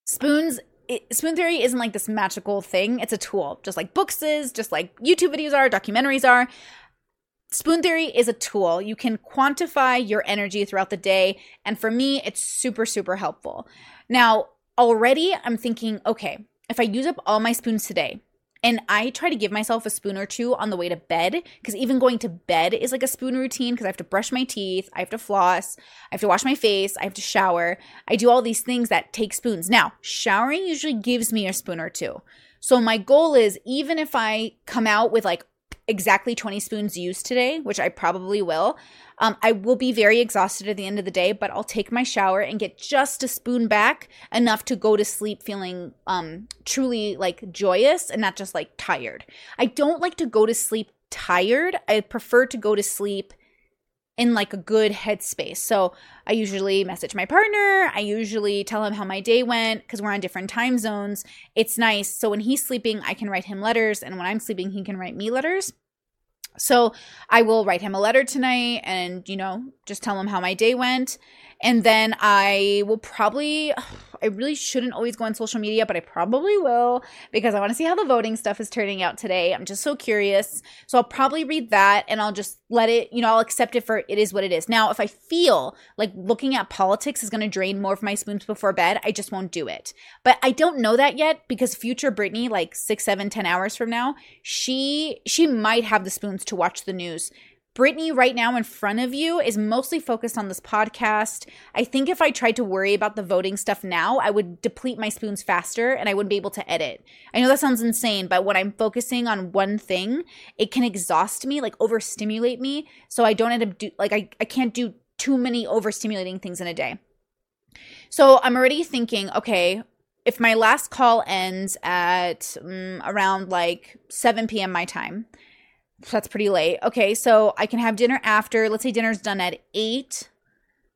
Spoons 0.06 0.60
it, 0.88 1.14
spoon 1.14 1.36
theory 1.36 1.62
isn't 1.62 1.78
like 1.78 1.92
this 1.92 2.08
magical 2.08 2.62
thing. 2.62 3.00
It's 3.00 3.12
a 3.12 3.18
tool, 3.18 3.60
just 3.62 3.76
like 3.76 3.92
books 3.92 4.22
is, 4.22 4.50
just 4.50 4.72
like 4.72 4.98
YouTube 4.98 5.34
videos 5.34 5.52
are, 5.52 5.68
documentaries 5.68 6.28
are. 6.28 6.48
Spoon 7.52 7.82
theory 7.82 8.06
is 8.06 8.28
a 8.28 8.32
tool. 8.32 8.80
You 8.80 8.94
can 8.94 9.18
quantify 9.18 10.08
your 10.08 10.22
energy 10.24 10.64
throughout 10.64 10.90
the 10.90 10.96
day. 10.96 11.40
And 11.64 11.78
for 11.78 11.90
me, 11.90 12.22
it's 12.24 12.42
super, 12.42 12.86
super 12.86 13.16
helpful. 13.16 13.66
Now, 14.08 14.46
already 14.78 15.34
I'm 15.44 15.56
thinking, 15.56 16.00
okay, 16.06 16.46
if 16.68 16.78
I 16.78 16.84
use 16.84 17.06
up 17.06 17.20
all 17.26 17.40
my 17.40 17.52
spoons 17.52 17.86
today, 17.86 18.22
and 18.62 18.80
I 18.88 19.10
try 19.10 19.30
to 19.30 19.36
give 19.36 19.50
myself 19.50 19.86
a 19.86 19.90
spoon 19.90 20.18
or 20.18 20.26
two 20.26 20.54
on 20.54 20.68
the 20.68 20.76
way 20.76 20.88
to 20.90 20.96
bed 20.96 21.42
because 21.60 21.74
even 21.74 21.98
going 21.98 22.18
to 22.18 22.28
bed 22.28 22.74
is 22.74 22.92
like 22.92 23.02
a 23.02 23.08
spoon 23.08 23.36
routine 23.36 23.72
because 23.72 23.86
I 23.86 23.88
have 23.88 23.96
to 23.96 24.04
brush 24.04 24.30
my 24.32 24.44
teeth, 24.44 24.88
I 24.92 24.98
have 25.00 25.08
to 25.10 25.18
floss, 25.18 25.78
I 25.78 26.14
have 26.14 26.20
to 26.20 26.28
wash 26.28 26.44
my 26.44 26.54
face, 26.54 26.94
I 26.98 27.04
have 27.04 27.14
to 27.14 27.22
shower. 27.22 27.78
I 28.06 28.16
do 28.16 28.28
all 28.28 28.42
these 28.42 28.60
things 28.60 28.90
that 28.90 29.14
take 29.14 29.32
spoons. 29.32 29.70
Now, 29.70 29.94
showering 30.02 30.66
usually 30.66 30.92
gives 30.92 31.32
me 31.32 31.48
a 31.48 31.54
spoon 31.54 31.80
or 31.80 31.88
two. 31.88 32.20
So 32.60 32.80
my 32.80 32.98
goal 32.98 33.34
is 33.34 33.58
even 33.64 33.98
if 33.98 34.14
I 34.14 34.52
come 34.66 34.86
out 34.86 35.10
with 35.10 35.24
like 35.24 35.46
exactly 35.90 36.34
20 36.34 36.60
spoons 36.60 36.96
used 36.96 37.26
today, 37.26 37.58
which 37.60 37.80
I 37.80 37.88
probably 37.88 38.40
will. 38.40 38.78
Um, 39.18 39.36
I 39.42 39.52
will 39.52 39.76
be 39.76 39.92
very 39.92 40.20
exhausted 40.20 40.68
at 40.68 40.76
the 40.76 40.86
end 40.86 40.98
of 40.98 41.04
the 41.04 41.10
day, 41.10 41.32
but 41.32 41.50
I'll 41.50 41.64
take 41.64 41.92
my 41.92 42.04
shower 42.04 42.40
and 42.40 42.58
get 42.58 42.78
just 42.78 43.22
a 43.22 43.28
spoon 43.28 43.68
back 43.68 44.08
enough 44.32 44.64
to 44.66 44.76
go 44.76 44.96
to 44.96 45.04
sleep 45.04 45.42
feeling 45.42 45.92
um, 46.06 46.48
truly 46.64 47.16
like 47.16 47.52
joyous 47.52 48.08
and 48.08 48.20
not 48.20 48.36
just 48.36 48.54
like 48.54 48.70
tired. 48.78 49.26
I 49.58 49.66
don't 49.66 50.00
like 50.00 50.14
to 50.16 50.26
go 50.26 50.46
to 50.46 50.54
sleep 50.54 50.90
tired. 51.10 51.76
I 51.88 52.00
prefer 52.00 52.46
to 52.46 52.56
go 52.56 52.74
to 52.74 52.82
sleep 52.82 53.34
in 54.20 54.34
like 54.34 54.52
a 54.52 54.58
good 54.58 54.92
headspace. 54.92 55.56
So 55.56 55.94
I 56.26 56.32
usually 56.32 56.84
message 56.84 57.14
my 57.14 57.24
partner. 57.24 57.90
I 57.94 58.00
usually 58.00 58.62
tell 58.64 58.84
him 58.84 58.92
how 58.92 59.02
my 59.02 59.18
day 59.18 59.42
went 59.42 59.80
because 59.80 60.02
we're 60.02 60.12
on 60.12 60.20
different 60.20 60.50
time 60.50 60.76
zones. 60.76 61.24
It's 61.54 61.78
nice. 61.78 62.14
So 62.14 62.28
when 62.28 62.40
he's 62.40 62.62
sleeping, 62.62 63.00
I 63.00 63.14
can 63.14 63.30
write 63.30 63.46
him 63.46 63.62
letters. 63.62 64.02
And 64.02 64.18
when 64.18 64.26
I'm 64.26 64.38
sleeping, 64.38 64.72
he 64.72 64.84
can 64.84 64.98
write 64.98 65.16
me 65.16 65.30
letters. 65.30 65.72
So 66.58 66.92
I 67.30 67.40
will 67.40 67.64
write 67.64 67.80
him 67.80 67.94
a 67.94 68.00
letter 68.00 68.22
tonight 68.22 68.82
and, 68.84 69.26
you 69.26 69.38
know, 69.38 69.64
just 69.86 70.02
tell 70.02 70.20
him 70.20 70.26
how 70.26 70.38
my 70.38 70.52
day 70.52 70.74
went. 70.74 71.16
And 71.62 71.82
then 71.82 72.14
I 72.20 72.82
will 72.86 72.98
probably, 72.98 73.72
I 74.22 74.26
really 74.26 74.54
shouldn't 74.54 74.92
always 74.92 75.16
go 75.16 75.24
on 75.24 75.34
social 75.34 75.60
media, 75.60 75.86
but 75.86 75.96
I 75.96 76.00
probably 76.00 76.56
will 76.58 77.02
because 77.32 77.54
I 77.54 77.60
want 77.60 77.70
to 77.70 77.74
see 77.74 77.84
how 77.84 77.94
the 77.94 78.04
voting 78.04 78.36
stuff 78.36 78.60
is 78.60 78.70
turning 78.70 79.02
out 79.02 79.18
today. 79.18 79.54
I'm 79.54 79.64
just 79.64 79.82
so 79.82 79.96
curious. 79.96 80.62
So 80.86 80.98
I'll 80.98 81.04
probably 81.04 81.44
read 81.44 81.70
that 81.70 82.04
and 82.08 82.20
I'll 82.20 82.32
just 82.32 82.58
let 82.68 82.88
it, 82.88 83.12
you 83.12 83.22
know, 83.22 83.28
I'll 83.28 83.38
accept 83.40 83.76
it 83.76 83.84
for 83.84 84.04
it 84.08 84.18
is 84.18 84.32
what 84.32 84.44
it 84.44 84.52
is. 84.52 84.68
Now, 84.68 84.90
if 84.90 85.00
I 85.00 85.06
feel 85.06 85.74
like 85.96 86.12
looking 86.14 86.54
at 86.54 86.70
politics 86.70 87.22
is 87.22 87.30
going 87.30 87.40
to 87.40 87.48
drain 87.48 87.80
more 87.80 87.92
of 87.92 88.02
my 88.02 88.14
spoons 88.14 88.44
before 88.44 88.72
bed, 88.72 89.00
I 89.04 89.12
just 89.12 89.32
won't 89.32 89.52
do 89.52 89.68
it. 89.68 89.92
But 90.24 90.38
I 90.42 90.52
don't 90.52 90.78
know 90.78 90.96
that 90.96 91.16
yet 91.16 91.42
because 91.48 91.74
future 91.74 92.10
Brittany, 92.10 92.48
like 92.48 92.74
six, 92.74 93.04
seven, 93.04 93.30
ten 93.30 93.46
hours 93.46 93.76
from 93.76 93.90
now, 93.90 94.14
she 94.42 95.20
she 95.26 95.46
might 95.46 95.84
have 95.84 96.04
the 96.04 96.10
spoons 96.10 96.44
to 96.46 96.56
watch 96.56 96.84
the 96.84 96.92
news 96.92 97.30
Brittany, 97.74 98.10
right 98.10 98.34
now 98.34 98.56
in 98.56 98.64
front 98.64 98.98
of 98.98 99.14
you, 99.14 99.38
is 99.38 99.56
mostly 99.56 100.00
focused 100.00 100.36
on 100.36 100.48
this 100.48 100.58
podcast. 100.58 101.48
I 101.72 101.84
think 101.84 102.08
if 102.08 102.20
I 102.20 102.32
tried 102.32 102.56
to 102.56 102.64
worry 102.64 102.94
about 102.94 103.14
the 103.14 103.22
voting 103.22 103.56
stuff 103.56 103.84
now, 103.84 104.18
I 104.18 104.30
would 104.30 104.60
deplete 104.60 104.98
my 104.98 105.08
spoons 105.08 105.42
faster 105.42 105.92
and 105.92 106.08
I 106.08 106.14
wouldn't 106.14 106.30
be 106.30 106.36
able 106.36 106.50
to 106.50 106.68
edit. 106.68 107.04
I 107.32 107.40
know 107.40 107.46
that 107.46 107.60
sounds 107.60 107.80
insane, 107.80 108.26
but 108.26 108.44
when 108.44 108.56
I'm 108.56 108.72
focusing 108.72 109.28
on 109.28 109.52
one 109.52 109.78
thing, 109.78 110.24
it 110.58 110.72
can 110.72 110.82
exhaust 110.82 111.46
me, 111.46 111.60
like 111.60 111.76
overstimulate 111.80 112.60
me. 112.60 112.88
So 113.08 113.24
I 113.24 113.34
don't 113.34 113.52
end 113.52 113.62
up 113.62 113.78
do 113.78 113.92
like 113.98 114.12
I, 114.12 114.28
I 114.40 114.44
can't 114.46 114.74
do 114.74 114.94
too 115.16 115.38
many 115.38 115.64
overstimulating 115.64 116.42
things 116.42 116.60
in 116.60 116.66
a 116.66 116.74
day. 116.74 116.98
So 118.08 118.40
I'm 118.42 118.56
already 118.56 118.82
thinking, 118.82 119.30
okay, 119.30 119.84
if 120.24 120.40
my 120.40 120.54
last 120.54 120.90
call 120.90 121.22
ends 121.26 121.76
at 121.84 122.56
um, 122.60 123.00
around 123.04 123.48
like 123.48 123.96
7 124.08 124.48
p.m. 124.48 124.72
my 124.72 124.84
time, 124.84 125.26
that's 126.10 126.28
pretty 126.28 126.48
late. 126.48 126.78
Okay, 126.82 127.14
so 127.14 127.54
I 127.58 127.66
can 127.66 127.78
have 127.78 127.96
dinner 127.96 128.20
after. 128.22 128.68
Let's 128.68 128.82
say 128.82 128.92
dinner's 128.92 129.20
done 129.20 129.40
at 129.40 129.60
8. 129.74 130.30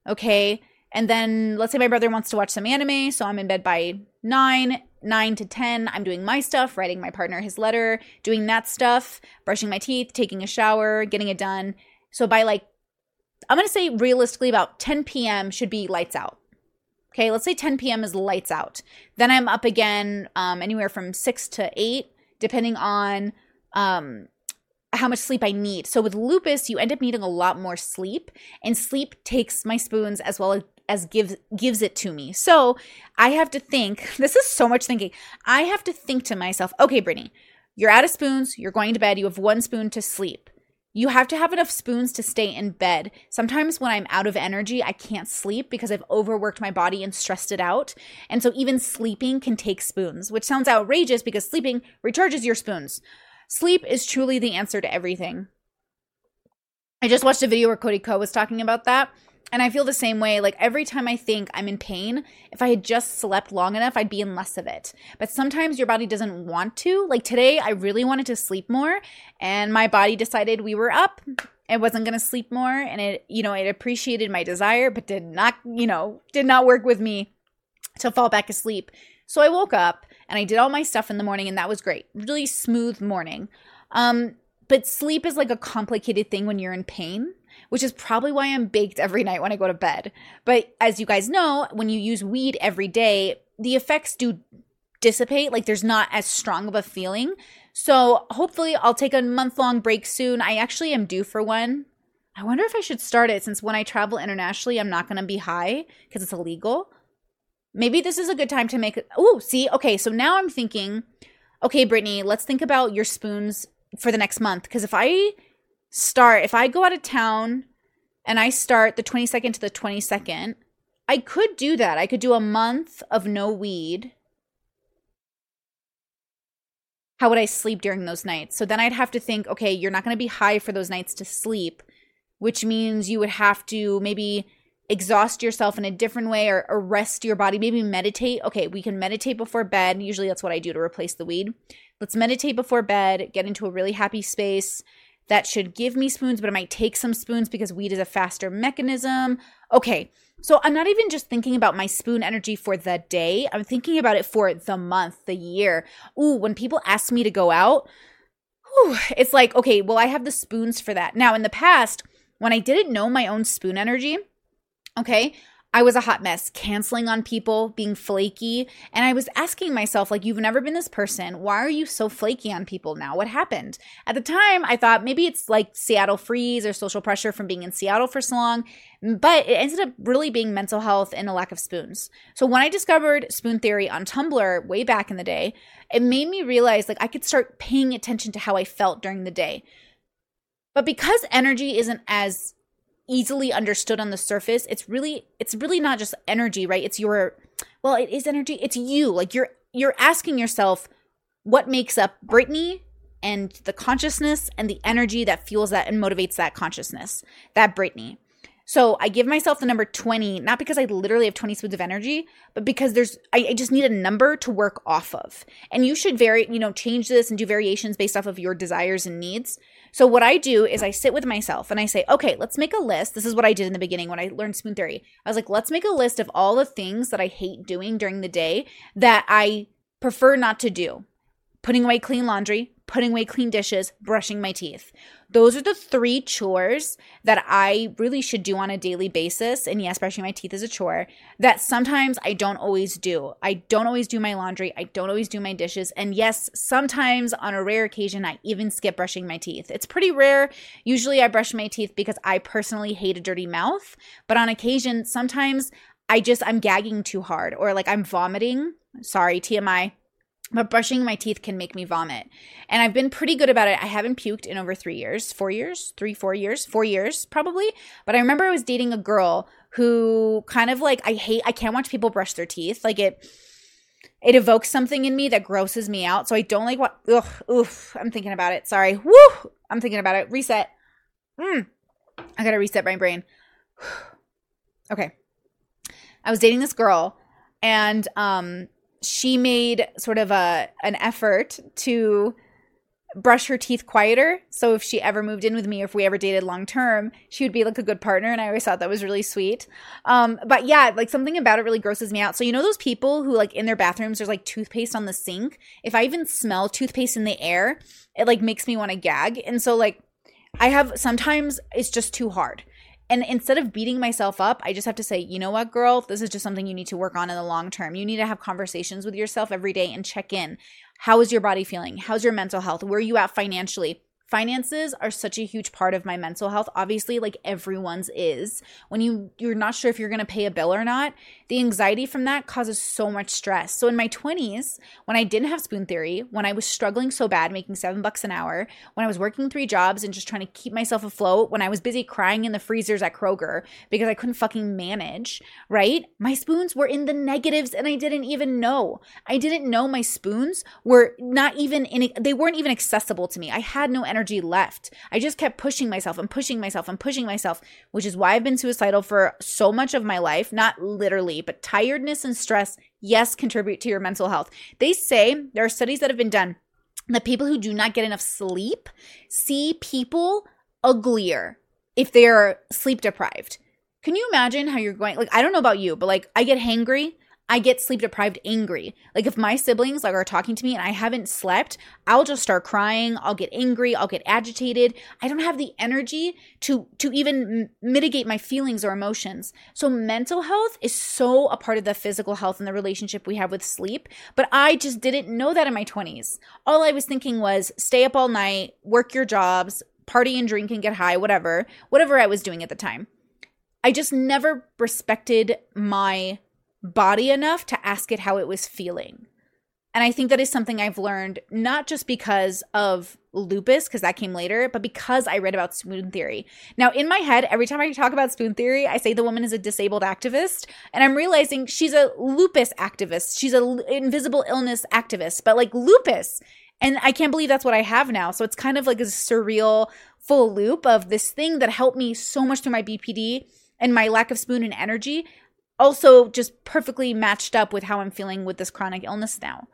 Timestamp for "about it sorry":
278.33-278.97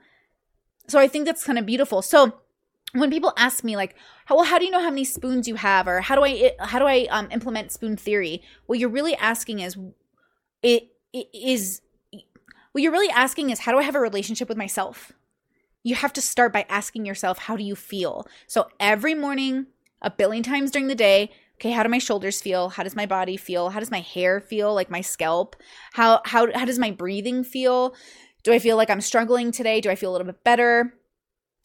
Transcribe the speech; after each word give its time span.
So 0.89 0.99
I 0.99 1.07
think 1.09 1.25
that's 1.25 1.45
kind 1.45 1.59
of 1.59 1.65
beautiful. 1.65 2.03
So 2.03 2.41
when 2.93 3.11
people 3.11 3.33
ask 3.37 3.63
me 3.63 3.77
like, 3.77 3.95
well, 4.29 4.45
how 4.45 4.59
do 4.59 4.65
you 4.65 4.73
know 4.73 4.83
how 4.83 4.91
many 4.91 5.05
spoons 5.05 5.47
you 5.47 5.55
have, 5.55 5.87
or 5.87 6.01
how 6.01 6.17
do 6.17 6.25
I 6.25 6.53
how 6.59 6.79
do 6.79 6.87
I 6.87 7.07
um, 7.11 7.29
implement 7.31 7.73
spoon 7.73 7.97
theory? 7.97 8.43
What 8.67 8.79
you're 8.79 8.89
really 8.89 9.15
asking 9.15 9.61
is, 9.61 9.77
it, 10.63 10.89
it 11.13 11.29
is 11.33 11.81
what 12.73 12.83
you're 12.83 12.93
really 12.93 13.13
asking 13.13 13.51
is 13.51 13.61
how 13.61 13.73
do 13.73 13.79
I 13.79 13.83
have 13.83 13.95
a 13.97 14.01
relationship 14.01 14.49
with 14.49 14.59
myself? 14.59 15.13
You 15.83 15.95
have 15.95 16.13
to 16.15 16.21
start 16.21 16.53
by 16.53 16.67
asking 16.69 17.07
yourself, 17.07 17.39
how 17.39 17.57
do 17.57 17.65
you 17.65 17.77
feel? 17.77 18.27
So 18.47 18.69
every 18.79 19.15
morning, 19.15 19.67
a 20.03 20.11
billion 20.11 20.43
times 20.43 20.71
during 20.71 20.89
the 20.89 20.95
day, 20.95 21.31
okay 21.61 21.71
how 21.71 21.83
do 21.83 21.89
my 21.89 21.99
shoulders 21.99 22.41
feel? 22.41 22.71
How 22.71 22.83
does 22.83 22.97
my 22.97 23.07
body 23.07 23.37
feel? 23.37 23.69
How 23.69 23.81
does 23.81 23.91
my 23.91 24.01
hair 24.01 24.41
feel? 24.41 24.75
Like 24.75 24.91
my 24.91 25.03
scalp? 25.03 25.57
How 25.93 26.21
how 26.25 26.49
how 26.53 26.65
does 26.65 26.79
my 26.79 26.91
breathing 26.91 27.45
feel? 27.45 27.95
Do 28.43 28.53
i 28.53 28.59
feel 28.59 28.77
like 28.77 28.91
i'm 28.91 29.01
struggling 29.01 29.53
today? 29.53 29.81
Do 29.81 29.91
i 29.91 29.95
feel 29.95 30.11
a 30.11 30.15
little 30.15 30.27
bit 30.27 30.43
better? 30.43 30.95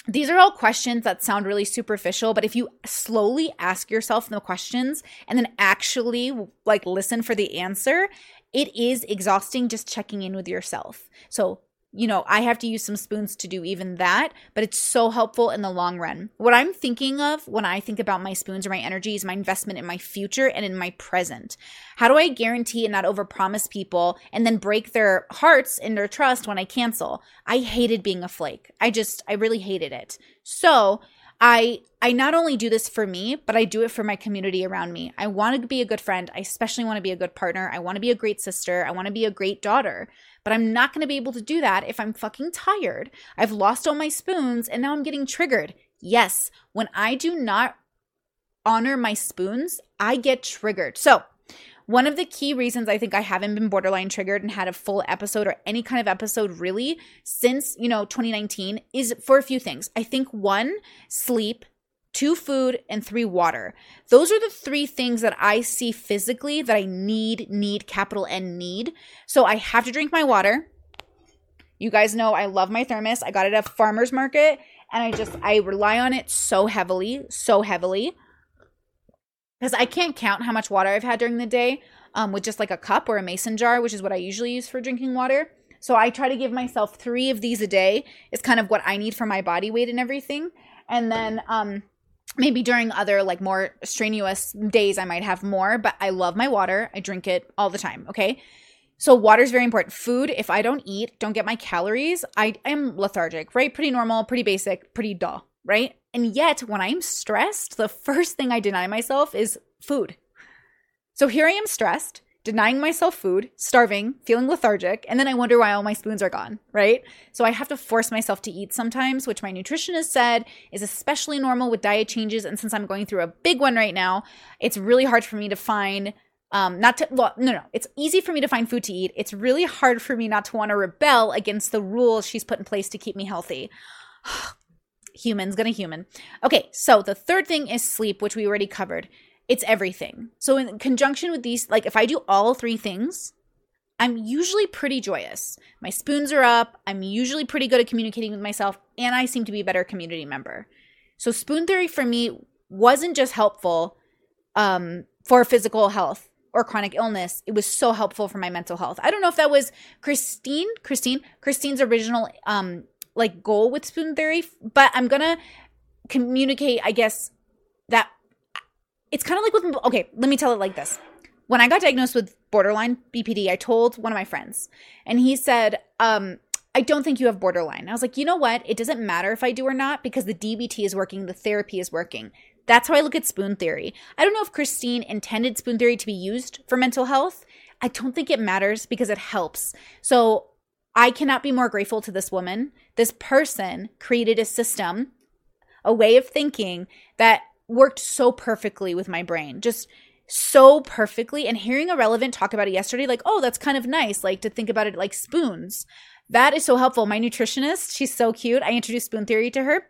These 0.08 0.30
are 0.30 0.38
all 0.38 0.52
questions 0.52 1.04
that 1.04 1.24
sound 1.24 1.46
really 1.46 1.66
superficial 1.66 2.34
but 2.34 2.46
if 2.46 2.56
you 2.56 2.70
slowly 2.86 3.52
ask 3.58 3.90
yourself 3.90 4.30
the 4.30 4.40
questions 4.40 5.02
and 5.28 5.40
then 5.40 5.48
actually 5.58 6.32
like 6.66 6.86
listen 6.86 7.24
for 7.24 7.34
the 7.34 7.58
answer 7.58 8.08
it 8.54 8.74
is 8.76 9.04
exhausting 9.06 9.68
just 9.68 9.92
checking 9.92 10.22
in 10.22 10.34
with 10.34 10.48
yourself. 10.48 11.10
So 11.30 11.60
you 11.96 12.08
know, 12.08 12.24
I 12.28 12.42
have 12.42 12.60
to 12.60 12.68
use 12.68 12.84
some 12.84 12.96
spoons 12.96 13.36
to 13.38 13.48
do 13.48 13.64
even 13.64 13.96
that, 13.96 14.34
but 14.54 14.64
it's 14.64 14.78
so 14.78 15.10
helpful 15.10 15.50
in 15.50 15.62
the 15.62 15.70
long 15.70 15.98
run. 15.98 16.30
What 16.38 16.54
I'm 16.54 16.74
thinking 16.74 17.22
of 17.22 17.48
when 17.48 17.66
I 17.66 17.80
think 17.80 18.00
about 18.00 18.22
my 18.22 18.34
spoons 18.34 18.68
or 18.68 18.70
my 18.70 18.80
energy 18.80 19.16
is 19.16 19.24
my 19.24 19.34
investment 19.34 19.80
in 19.80 19.86
my 19.86 19.98
future 19.98 20.50
and 20.50 20.66
in 20.66 20.76
my 20.76 20.92
present. 20.92 21.58
How 21.96 22.08
do 22.08 22.18
I 22.18 22.28
guarantee 22.28 22.86
and 22.86 22.92
not 22.92 23.06
overpromise 23.06 23.70
people 23.70 24.18
and 24.34 24.46
then 24.46 24.58
break 24.58 24.92
their 24.92 25.26
hearts 25.32 25.78
and 25.78 25.98
their 25.98 26.08
trust 26.08 26.48
when 26.48 26.60
I 26.60 26.66
cancel? 26.66 27.24
I 27.46 27.60
hated 27.60 28.04
being 28.04 28.24
a 28.24 28.28
flake. 28.28 28.72
I 28.82 28.92
just, 28.92 29.24
I 29.28 29.34
really 29.34 29.60
hated 29.60 29.92
it. 29.92 30.18
So, 30.44 31.02
I 31.40 31.82
I 32.02 32.12
not 32.12 32.36
only 32.36 32.56
do 32.56 32.70
this 32.70 32.88
for 32.88 33.08
me, 33.08 33.36
but 33.36 33.56
I 33.56 33.66
do 33.66 33.82
it 33.82 33.90
for 33.90 34.04
my 34.04 34.16
community 34.16 34.66
around 34.66 34.94
me. 34.94 35.12
I 35.18 35.28
want 35.28 35.60
to 35.60 35.68
be 35.68 35.82
a 35.82 35.86
good 35.86 36.00
friend. 36.00 36.30
I 36.36 36.40
especially 36.40 36.84
want 36.84 36.98
to 36.98 37.02
be 37.02 37.12
a 37.12 37.16
good 37.16 37.34
partner. 37.34 37.70
I 37.74 37.80
want 37.80 37.96
to 37.96 38.02
be 38.02 38.12
a 38.12 38.16
great 38.16 38.40
sister. 38.40 38.86
I 38.86 38.92
want 38.92 39.08
to 39.08 39.12
be 39.12 39.26
a 39.26 39.32
great 39.32 39.62
daughter. 39.62 40.08
But 40.44 40.54
I'm 40.54 40.72
not 40.72 40.94
going 40.94 41.02
to 41.02 41.08
be 41.08 41.16
able 41.16 41.34
to 41.34 41.42
do 41.42 41.62
that 41.62 41.88
if 41.88 42.00
I'm 42.00 42.14
fucking 42.14 42.52
tired. 42.52 43.10
I've 43.38 43.52
lost 43.52 43.88
all 43.88 43.96
my 43.96 44.10
spoons 44.10 44.68
and 44.68 44.84
now 44.84 44.94
I'm 44.94 45.02
getting 45.02 45.26
triggered. 45.26 45.74
Yes, 46.00 46.52
when 46.74 46.90
I 46.94 47.16
do 47.16 47.36
not 47.36 47.76
honor 48.66 48.96
my 48.98 49.16
spoons, 49.16 49.80
I 50.00 50.18
get 50.18 50.44
triggered. 50.44 50.98
So, 50.98 51.24
one 51.86 52.08
of 52.08 52.16
the 52.16 52.26
key 52.26 52.54
reasons 52.54 52.90
I 52.90 52.98
think 52.98 53.14
I 53.14 53.22
haven't 53.22 53.56
been 53.56 53.70
borderline 53.70 54.10
triggered 54.10 54.42
and 54.42 54.52
had 54.52 54.68
a 54.68 54.74
full 54.74 55.04
episode 55.08 55.48
or 55.48 55.56
any 55.66 55.84
kind 55.84 56.02
of 56.02 56.08
episode 56.08 56.60
really 56.60 57.00
since, 57.24 57.76
you 57.80 57.88
know, 57.88 58.06
2019 58.06 58.82
is 58.94 59.16
for 59.24 59.38
a 59.38 59.44
few 59.44 59.60
things. 59.60 59.90
I 59.96 60.04
think 60.04 60.34
one, 60.34 60.76
sleep, 61.08 61.66
two 62.12 62.34
food 62.34 62.80
and 62.90 63.06
three 63.06 63.26
water. 63.26 63.74
Those 64.10 64.32
are 64.32 64.40
the 64.40 64.50
three 64.50 64.86
things 64.86 65.22
that 65.22 65.36
i 65.40 65.60
see 65.60 65.92
physically 65.92 66.62
that 66.62 66.76
i 66.76 66.86
need 66.86 67.50
need 67.50 67.88
capital 67.88 68.26
n 68.30 68.58
need. 68.58 68.94
So 69.26 69.46
i 69.46 69.56
have 69.56 69.86
to 69.86 69.92
drink 69.92 70.12
my 70.12 70.24
water. 70.24 70.68
You 71.78 71.92
guys 71.92 72.16
know 72.16 72.34
i 72.34 72.46
love 72.46 72.72
my 72.72 72.84
thermos. 72.84 73.22
I 73.22 73.32
got 73.32 73.46
it 73.46 73.54
at 73.54 73.68
farmers 73.68 74.12
market 74.14 74.60
and 74.92 75.04
i 75.04 75.12
just 75.12 75.36
i 75.42 75.58
rely 75.58 76.00
on 76.00 76.14
it 76.14 76.30
so 76.30 76.68
heavily 76.68 77.26
so 77.30 77.62
heavily 77.62 78.16
because 79.66 79.80
i 79.80 79.86
can't 79.86 80.16
count 80.16 80.44
how 80.44 80.52
much 80.52 80.70
water 80.70 80.90
i've 80.90 81.02
had 81.02 81.18
during 81.18 81.38
the 81.38 81.46
day 81.48 81.82
um, 82.14 82.32
with 82.32 82.44
just 82.44 82.60
like 82.60 82.70
a 82.70 82.78
cup 82.78 83.10
or 83.10 83.18
a 83.18 83.24
mason 83.24 83.58
jar 83.58 83.82
which 83.82 83.94
is 83.94 84.02
what 84.04 84.12
i 84.12 84.16
usually 84.16 84.54
use 84.54 84.70
for 84.70 84.80
drinking 84.80 85.16
water. 85.16 85.50
So 85.80 85.96
i 85.96 86.12
try 86.12 86.30
to 86.30 86.36
give 86.36 86.52
myself 86.52 86.98
three 86.98 87.32
of 87.32 87.42
these 87.42 87.62
a 87.62 87.68
day 87.68 88.06
is 88.32 88.42
kind 88.42 88.60
of 88.60 88.70
what 88.70 88.82
i 88.86 88.98
need 88.98 89.16
for 89.16 89.26
my 89.26 89.42
body 89.42 89.72
weight 89.72 89.90
and 89.90 90.00
everything. 90.00 90.52
And 90.88 91.12
then 91.12 91.42
um 91.48 91.82
maybe 92.38 92.62
during 92.62 92.92
other 92.92 93.24
like 93.24 93.42
more 93.42 93.72
strenuous 93.84 94.52
days 94.70 95.00
i 95.00 95.06
might 95.06 95.24
have 95.24 95.42
more 95.42 95.80
but 95.80 95.96
i 96.00 96.12
love 96.12 96.36
my 96.36 96.48
water. 96.48 96.92
I 96.94 97.00
drink 97.00 97.28
it 97.28 97.52
all 97.58 97.72
the 97.72 97.80
time 97.80 98.06
okay? 98.10 98.42
So 98.98 99.14
water 99.14 99.42
is 99.42 99.52
very 99.52 99.64
important. 99.64 99.94
Food 99.94 100.30
if 100.30 100.52
i 100.52 100.62
don't 100.62 100.84
eat 100.86 101.20
don't 101.20 101.34
get 101.34 101.46
my 101.46 101.56
calories 101.56 102.24
i 102.38 102.54
am 102.66 102.96
lethargic 102.98 103.56
right? 103.56 103.74
Pretty 103.74 103.90
normal 103.90 104.26
pretty 104.26 104.44
basic 104.44 104.94
pretty 104.94 105.16
dull 105.16 105.48
right 105.66 105.96
and 106.16 106.36
yet 106.36 106.62
when 106.62 106.82
i'm 106.82 107.02
stressed 107.02 107.78
the 107.78 107.88
first 107.88 108.36
thing 108.36 108.52
i 108.52 108.60
deny 108.60 108.88
myself 108.88 109.36
is 109.36 109.60
food 109.80 110.16
so 111.14 111.28
here 111.28 111.46
i 111.46 111.52
am 111.52 111.68
stressed 111.68 112.22
denying 112.46 112.80
myself 112.80 113.16
food, 113.16 113.50
starving, 113.56 114.14
feeling 114.24 114.48
lethargic, 114.48 115.04
and 115.10 115.20
then 115.20 115.28
I 115.28 115.34
wonder 115.34 115.58
why 115.58 115.74
all 115.74 115.82
my 115.82 115.94
spoons 115.94 116.22
are 116.22 116.30
gone, 116.30 116.60
right? 116.72 117.04
So 117.32 117.44
I 117.44 117.50
have 117.50 117.68
to 117.70 117.76
force 117.76 118.12
myself 118.12 118.42
to 118.44 118.52
eat 118.52 118.72
sometimes, 118.72 119.26
which 119.26 119.42
my 119.42 119.52
nutritionist 119.52 120.06
said 120.06 120.46
is 120.72 120.84
especially 120.84 121.40
normal 121.40 121.72
with 121.72 121.82
diet 121.82 122.08
changes. 122.08 122.46
And 122.46 122.58
since 122.58 122.72
I'm 122.74 122.86
going 122.86 123.08
through 123.08 123.24
a 123.24 123.34
big 123.44 123.60
one 123.60 123.76
right 123.76 123.96
now, 123.96 124.24
it's 124.62 124.78
really 124.78 125.06
hard 125.06 125.26
for 125.26 125.36
me 125.36 125.50
to 125.50 125.56
find. 125.56 126.14
Um, 126.52 126.80
not 126.80 126.98
to 126.98 127.08
well, 127.10 127.34
no, 127.36 127.52
no. 127.52 127.62
It's 127.74 127.88
easy 127.98 128.22
for 128.22 128.32
me 128.32 128.40
to 128.42 128.48
find 128.48 128.70
food 128.70 128.84
to 128.84 128.94
eat. 128.94 129.12
It's 129.16 129.34
really 129.34 129.66
hard 129.66 130.00
for 130.00 130.16
me 130.16 130.28
not 130.28 130.46
to 130.46 130.56
want 130.56 130.70
to 130.70 130.78
rebel 130.78 131.32
against 131.32 131.72
the 131.72 131.82
rules 131.82 132.28
she's 132.28 132.44
put 132.44 132.60
in 132.60 132.66
place 132.66 132.88
to 132.90 133.00
keep 133.00 133.16
me 133.16 133.26
healthy. 133.26 133.72
Humans 135.16 135.56
gonna 135.56 135.70
human. 135.70 136.06
Okay, 136.44 136.70
so 136.72 137.02
the 137.02 137.16
third 137.16 137.48
thing 137.48 137.68
is 137.68 137.84
sleep, 137.84 138.22
which 138.22 138.36
we 138.36 138.46
already 138.46 138.68
covered 138.68 139.10
it's 139.48 139.64
everything. 139.68 140.30
So 140.40 140.58
in 140.58 140.80
conjunction 140.80 141.32
with 141.32 141.44
these, 141.44 141.70
like 141.70 141.86
if 141.86 141.96
I 141.96 142.06
do 142.06 142.24
all 142.28 142.54
three 142.54 142.78
things, 142.78 143.34
I'm 144.00 144.18
usually 144.18 144.68
pretty 144.68 145.00
joyous. 145.00 145.58
My 145.82 145.90
spoons 145.90 146.34
are 146.34 146.44
up. 146.44 146.80
I'm 146.86 147.02
usually 147.02 147.46
pretty 147.46 147.68
good 147.68 147.80
at 147.80 147.88
communicating 147.88 148.32
with 148.32 148.42
myself, 148.42 148.78
and 148.98 149.16
I 149.16 149.26
seem 149.26 149.46
to 149.46 149.52
be 149.52 149.62
a 149.62 149.66
better 149.66 149.84
community 149.84 150.26
member. 150.26 150.68
So 151.18 151.32
spoon 151.32 151.66
theory 151.66 151.88
for 151.88 152.04
me 152.04 152.46
wasn't 152.70 153.16
just 153.16 153.34
helpful 153.34 153.98
um, 154.56 155.06
for 155.24 155.46
physical 155.46 155.90
health 155.90 156.30
or 156.52 156.64
chronic 156.64 156.96
illness. 156.96 157.42
It 157.46 157.54
was 157.54 157.66
so 157.66 157.94
helpful 157.94 158.28
for 158.28 158.38
my 158.38 158.50
mental 158.50 158.78
health. 158.78 159.00
I 159.02 159.12
don't 159.12 159.22
know 159.22 159.30
if 159.30 159.36
that 159.38 159.52
was 159.52 159.72
Christine, 160.02 160.68
Christine, 160.84 161.22
Christine's 161.40 161.82
original 161.82 162.30
um, 162.48 162.86
like 163.16 163.42
goal 163.42 163.72
with 163.72 163.86
spoon 163.86 164.16
theory, 164.16 164.44
but 164.62 164.92
I'm 164.94 165.08
gonna 165.08 165.38
communicate, 166.10 166.82
I 166.84 166.92
guess, 166.92 167.32
that 167.90 168.10
it's 169.12 169.24
kind 169.24 169.38
of 169.38 169.44
like 169.44 169.54
with 169.54 169.86
okay 169.86 170.10
let 170.16 170.30
me 170.30 170.38
tell 170.38 170.54
it 170.54 170.60
like 170.60 170.76
this. 170.76 171.00
When 171.48 171.62
i 171.62 171.68
got 171.68 171.82
diagnosed 171.82 172.16
with 172.16 172.36
borderline 172.52 172.98
bpd 173.14 173.50
i 173.50 173.56
told 173.56 173.98
one 173.98 174.12
of 174.12 174.18
my 174.18 174.26
friends 174.26 174.70
and 175.06 175.20
he 175.20 175.36
said 175.36 175.80
um 176.00 176.38
i 176.74 176.82
don't 176.82 177.04
think 177.04 177.20
you 177.20 177.28
have 177.28 177.40
borderline. 177.40 177.88
I 177.88 177.92
was 177.92 178.02
like 178.02 178.18
you 178.18 178.26
know 178.26 178.36
what? 178.36 178.64
It 178.66 178.78
doesn't 178.78 179.00
matter 179.00 179.32
if 179.32 179.44
i 179.44 179.52
do 179.52 179.66
or 179.66 179.74
not 179.74 180.04
because 180.04 180.26
the 180.26 180.34
dbt 180.34 180.84
is 180.86 180.96
working 180.96 181.26
the 181.26 181.34
therapy 181.34 181.80
is 181.80 181.92
working. 181.92 182.32
That's 182.66 182.88
how 182.88 182.96
i 182.96 183.02
look 183.02 183.16
at 183.16 183.26
spoon 183.26 183.56
theory. 183.56 183.94
I 184.18 184.24
don't 184.24 184.34
know 184.34 184.42
if 184.42 184.52
christine 184.52 185.04
intended 185.04 185.58
spoon 185.58 185.78
theory 185.78 185.98
to 185.98 186.06
be 186.06 186.14
used 186.14 186.64
for 186.68 186.78
mental 186.78 187.06
health. 187.06 187.46
I 187.82 187.90
don't 187.90 188.16
think 188.16 188.30
it 188.30 188.40
matters 188.40 188.86
because 188.86 189.10
it 189.10 189.18
helps. 189.18 189.74
So 190.02 190.48
i 190.96 191.12
cannot 191.12 191.44
be 191.44 191.52
more 191.52 191.70
grateful 191.70 192.02
to 192.02 192.12
this 192.12 192.32
woman 192.32 192.72
this 192.96 193.14
person 193.20 193.90
created 194.00 194.40
a 194.40 194.46
system 194.46 195.12
a 195.86 195.94
way 195.94 196.18
of 196.18 196.28
thinking 196.28 196.88
that 197.18 197.42
worked 197.68 198.00
so 198.00 198.32
perfectly 198.32 198.94
with 198.94 199.08
my 199.08 199.24
brain. 199.24 199.62
Just 199.62 199.88
so 200.28 200.82
perfectly. 200.82 201.48
And 201.48 201.58
hearing 201.58 201.90
Irrelevant 201.90 202.34
talk 202.34 202.54
about 202.54 202.68
it 202.68 202.74
yesterday, 202.74 203.06
like, 203.06 203.22
oh, 203.26 203.40
that's 203.40 203.58
kind 203.58 203.78
of 203.78 203.86
nice, 203.86 204.24
like 204.24 204.42
to 204.42 204.50
think 204.50 204.70
about 204.70 204.88
it 204.88 204.96
like 204.96 205.14
spoons. 205.14 205.86
That 206.30 206.56
is 206.56 206.66
so 206.66 206.78
helpful. 206.78 207.06
My 207.06 207.20
nutritionist, 207.20 207.96
she's 207.96 208.14
so 208.14 208.34
cute. 208.34 208.64
I 208.64 208.72
introduced 208.72 209.06
spoon 209.06 209.26
theory 209.26 209.52
to 209.52 209.64
her 209.64 209.88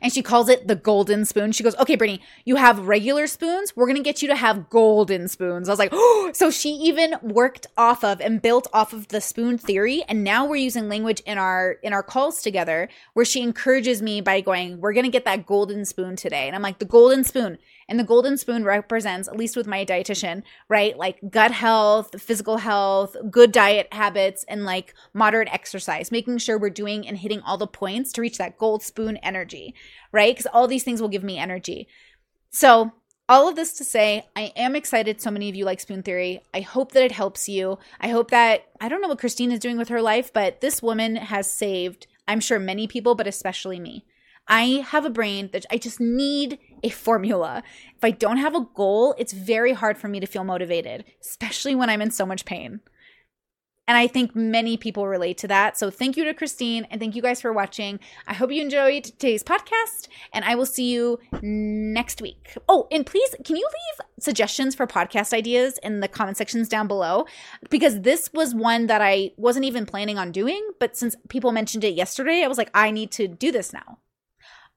and 0.00 0.12
she 0.12 0.22
calls 0.22 0.48
it 0.48 0.66
the 0.66 0.74
golden 0.74 1.24
spoon. 1.24 1.52
She 1.52 1.62
goes, 1.62 1.76
"Okay, 1.76 1.96
Brittany, 1.96 2.20
you 2.44 2.56
have 2.56 2.86
regular 2.86 3.26
spoons. 3.26 3.74
We're 3.76 3.86
gonna 3.86 4.00
get 4.00 4.22
you 4.22 4.28
to 4.28 4.36
have 4.36 4.68
golden 4.68 5.28
spoons." 5.28 5.68
I 5.68 5.72
was 5.72 5.78
like, 5.78 5.90
"Oh!" 5.92 6.30
So 6.34 6.50
she 6.50 6.70
even 6.70 7.14
worked 7.22 7.66
off 7.76 8.04
of 8.04 8.20
and 8.20 8.42
built 8.42 8.66
off 8.72 8.92
of 8.92 9.08
the 9.08 9.20
spoon 9.20 9.58
theory, 9.58 10.04
and 10.08 10.24
now 10.24 10.44
we're 10.44 10.56
using 10.56 10.88
language 10.88 11.20
in 11.26 11.38
our 11.38 11.76
in 11.82 11.92
our 11.92 12.02
calls 12.02 12.42
together 12.42 12.88
where 13.14 13.24
she 13.24 13.40
encourages 13.42 14.02
me 14.02 14.20
by 14.20 14.40
going, 14.40 14.80
"We're 14.80 14.92
gonna 14.92 15.08
get 15.08 15.24
that 15.24 15.46
golden 15.46 15.84
spoon 15.84 16.16
today," 16.16 16.46
and 16.46 16.56
I'm 16.56 16.62
like, 16.62 16.78
"The 16.78 16.84
golden 16.84 17.24
spoon." 17.24 17.58
And 17.88 17.98
the 17.98 18.04
golden 18.04 18.36
spoon 18.36 18.64
represents, 18.64 19.28
at 19.28 19.36
least 19.36 19.56
with 19.56 19.66
my 19.66 19.84
dietitian, 19.84 20.42
right? 20.68 20.96
Like 20.96 21.18
gut 21.30 21.50
health, 21.50 22.20
physical 22.20 22.58
health, 22.58 23.16
good 23.30 23.52
diet 23.52 23.92
habits, 23.92 24.44
and 24.48 24.64
like 24.64 24.94
moderate 25.12 25.52
exercise, 25.52 26.10
making 26.10 26.38
sure 26.38 26.58
we're 26.58 26.70
doing 26.70 27.06
and 27.06 27.18
hitting 27.18 27.40
all 27.40 27.58
the 27.58 27.66
points 27.66 28.12
to 28.12 28.20
reach 28.20 28.38
that 28.38 28.58
gold 28.58 28.82
spoon 28.82 29.16
energy, 29.18 29.74
right? 30.12 30.34
Because 30.34 30.46
all 30.52 30.66
these 30.66 30.84
things 30.84 31.00
will 31.00 31.08
give 31.08 31.24
me 31.24 31.38
energy. 31.38 31.88
So, 32.50 32.92
all 33.28 33.48
of 33.48 33.56
this 33.56 33.72
to 33.74 33.84
say, 33.84 34.26
I 34.36 34.52
am 34.56 34.76
excited 34.76 35.20
so 35.20 35.30
many 35.30 35.48
of 35.48 35.54
you 35.54 35.64
like 35.64 35.80
spoon 35.80 36.02
theory. 36.02 36.42
I 36.52 36.60
hope 36.60 36.92
that 36.92 37.04
it 37.04 37.12
helps 37.12 37.48
you. 37.48 37.78
I 38.00 38.08
hope 38.08 38.30
that, 38.30 38.66
I 38.80 38.88
don't 38.88 39.00
know 39.00 39.08
what 39.08 39.20
Christine 39.20 39.52
is 39.52 39.60
doing 39.60 39.78
with 39.78 39.88
her 39.88 40.02
life, 40.02 40.32
but 40.32 40.60
this 40.60 40.82
woman 40.82 41.16
has 41.16 41.50
saved, 41.50 42.08
I'm 42.28 42.40
sure, 42.40 42.58
many 42.58 42.86
people, 42.86 43.14
but 43.14 43.26
especially 43.26 43.80
me. 43.80 44.04
I 44.48 44.84
have 44.88 45.04
a 45.04 45.10
brain 45.10 45.50
that 45.52 45.66
I 45.70 45.78
just 45.78 46.00
need 46.00 46.58
a 46.82 46.90
formula. 46.90 47.62
If 47.96 48.04
I 48.04 48.10
don't 48.10 48.38
have 48.38 48.54
a 48.54 48.66
goal, 48.74 49.14
it's 49.18 49.32
very 49.32 49.72
hard 49.72 49.98
for 49.98 50.08
me 50.08 50.20
to 50.20 50.26
feel 50.26 50.44
motivated, 50.44 51.04
especially 51.20 51.74
when 51.74 51.88
I'm 51.88 52.02
in 52.02 52.10
so 52.10 52.26
much 52.26 52.44
pain. 52.44 52.80
And 53.88 53.98
I 53.98 54.06
think 54.06 54.36
many 54.36 54.76
people 54.76 55.08
relate 55.08 55.38
to 55.38 55.48
that. 55.48 55.76
So 55.76 55.90
thank 55.90 56.16
you 56.16 56.24
to 56.24 56.34
Christine 56.34 56.86
and 56.90 57.00
thank 57.00 57.16
you 57.16 57.22
guys 57.22 57.40
for 57.40 57.52
watching. 57.52 57.98
I 58.28 58.32
hope 58.32 58.52
you 58.52 58.62
enjoyed 58.62 59.04
today's 59.04 59.42
podcast 59.42 60.06
and 60.32 60.44
I 60.44 60.54
will 60.54 60.66
see 60.66 60.92
you 60.92 61.18
next 61.42 62.22
week. 62.22 62.56
Oh, 62.68 62.86
and 62.92 63.04
please, 63.04 63.34
can 63.44 63.56
you 63.56 63.66
leave 63.66 64.06
suggestions 64.20 64.76
for 64.76 64.86
podcast 64.86 65.32
ideas 65.32 65.78
in 65.82 65.98
the 65.98 66.08
comment 66.08 66.36
sections 66.36 66.68
down 66.68 66.86
below? 66.86 67.26
Because 67.70 68.02
this 68.02 68.32
was 68.32 68.54
one 68.54 68.86
that 68.86 69.02
I 69.02 69.32
wasn't 69.36 69.64
even 69.64 69.84
planning 69.84 70.16
on 70.16 70.30
doing, 70.30 70.64
but 70.78 70.96
since 70.96 71.16
people 71.28 71.50
mentioned 71.50 71.82
it 71.82 71.94
yesterday, 71.94 72.44
I 72.44 72.48
was 72.48 72.58
like, 72.58 72.70
I 72.74 72.92
need 72.92 73.10
to 73.12 73.26
do 73.26 73.50
this 73.50 73.72
now. 73.72 73.98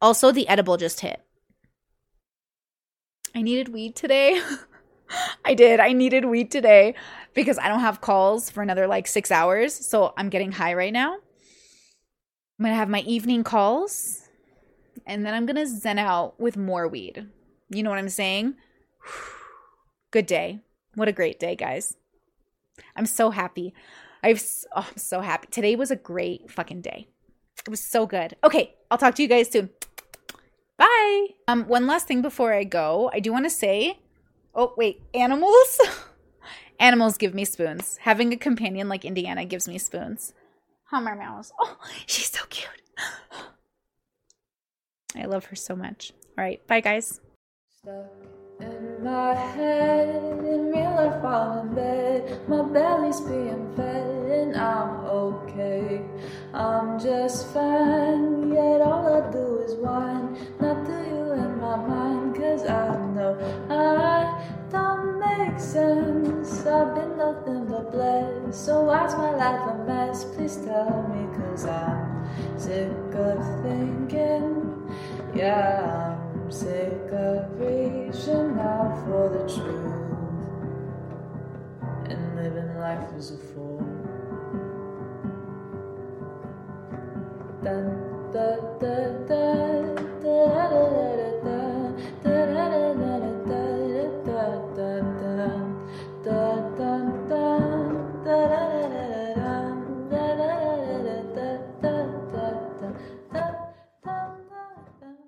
Also, 0.01 0.31
the 0.31 0.47
edible 0.47 0.77
just 0.77 0.99
hit. 0.99 1.21
I 3.33 3.41
needed 3.41 3.69
weed 3.69 3.95
today. 3.95 4.41
I 5.45 5.53
did. 5.53 5.79
I 5.79 5.93
needed 5.93 6.25
weed 6.25 6.51
today 6.51 6.95
because 7.33 7.57
I 7.57 7.67
don't 7.67 7.81
have 7.81 8.01
calls 8.01 8.49
for 8.49 8.63
another 8.63 8.87
like 8.87 9.07
six 9.07 9.31
hours. 9.31 9.73
So 9.73 10.13
I'm 10.17 10.29
getting 10.29 10.51
high 10.51 10.73
right 10.73 10.93
now. 10.93 11.13
I'm 11.13 12.63
going 12.63 12.71
to 12.71 12.77
have 12.77 12.89
my 12.89 13.01
evening 13.01 13.43
calls 13.43 14.21
and 15.05 15.25
then 15.25 15.33
I'm 15.33 15.45
going 15.45 15.57
to 15.57 15.67
zen 15.67 15.99
out 15.99 16.39
with 16.39 16.57
more 16.57 16.87
weed. 16.87 17.27
You 17.69 17.83
know 17.83 17.89
what 17.89 17.99
I'm 17.99 18.09
saying? 18.09 18.55
Good 20.11 20.25
day. 20.25 20.61
What 20.95 21.09
a 21.09 21.13
great 21.13 21.39
day, 21.39 21.57
guys. 21.57 21.97
I'm 22.95 23.05
so 23.05 23.29
happy. 23.31 23.73
I've 24.23 24.41
oh, 24.75 24.87
I'm 24.89 24.97
so 24.97 25.19
happy. 25.19 25.47
Today 25.51 25.75
was 25.75 25.91
a 25.91 25.95
great 25.95 26.49
fucking 26.49 26.81
day. 26.81 27.09
It 27.65 27.71
was 27.71 27.79
so 27.79 28.05
good. 28.05 28.35
Okay, 28.43 28.75
I'll 28.91 28.97
talk 28.97 29.15
to 29.15 29.21
you 29.21 29.27
guys 29.27 29.51
soon. 29.51 29.69
Bye. 30.77 31.27
Um, 31.47 31.67
one 31.67 31.87
last 31.87 32.07
thing 32.07 32.21
before 32.21 32.53
I 32.53 32.63
go, 32.63 33.09
I 33.13 33.19
do 33.19 33.31
want 33.31 33.45
to 33.45 33.49
say, 33.49 33.99
oh 34.53 34.73
wait, 34.77 35.01
animals. 35.13 35.79
animals 36.79 37.17
give 37.17 37.33
me 37.33 37.45
spoons. 37.45 37.97
Having 38.01 38.33
a 38.33 38.37
companion 38.37 38.87
like 38.87 39.03
Indiana 39.03 39.45
gives 39.45 39.67
me 39.67 39.77
spoons. 39.77 40.33
Hummer 40.91 41.15
mouse. 41.15 41.51
Oh, 41.59 41.77
she's 42.05 42.29
so 42.29 42.45
cute. 42.49 42.69
I 45.15 45.25
love 45.25 45.45
her 45.45 45.55
so 45.55 45.75
much. 45.75 46.11
All 46.37 46.43
right, 46.43 46.65
bye 46.67 46.81
guys. 46.81 47.21
Stuck 47.81 48.11
my 49.05 49.35
head, 49.35 50.09
in 50.43 50.71
real 50.71 50.95
life 50.97 51.61
in 51.61 51.75
bed. 51.75 52.39
My 52.47 52.63
belly's 52.63 53.21
being 53.21 53.71
fed, 53.75 54.31
and 54.31 54.57
I'm 54.57 55.05
okay. 55.05 56.01
I'm 56.55 56.99
just 56.99 57.53
fine, 57.53 58.51
yet 58.51 58.81
all 58.81 59.05
I 59.05 59.31
do 59.31 59.59
is 59.59 59.75
whine. 59.75 60.35
Not 60.59 60.85
to 60.87 60.97
you 61.11 61.23
in 61.33 61.61
my 61.61 61.75
mind, 61.75 62.35
cause 62.35 62.65
I 62.65 62.97
know 63.13 63.37
I 63.69 64.41
don't 64.71 65.19
make 65.19 65.59
sense. 65.59 66.65
I've 66.65 66.95
been 66.95 67.15
nothing 67.15 67.65
but 67.67 67.91
blessed. 67.91 68.65
So 68.65 68.85
why's 68.85 69.13
my 69.15 69.35
life 69.35 69.69
a 69.69 69.85
mess? 69.85 70.25
Please 70.33 70.57
tell 70.65 71.05
me, 71.13 71.27
cause 71.37 71.65
I'm 71.65 72.25
sick 72.57 72.89
of 73.13 73.37
thinking. 73.61 74.81
Yeah, 75.35 76.04
I'm 76.45 76.51
sick 76.51 77.11
of 77.11 77.59
reaching 77.59 78.59
out 78.59 79.03
for 79.03 79.29
the 79.33 79.51
truth 79.51 79.95
and 82.07 82.35
living 82.35 82.77
life 82.77 83.09
as 83.17 83.31
a 83.31 83.37
fool. 83.37 83.81
Then 87.63 87.94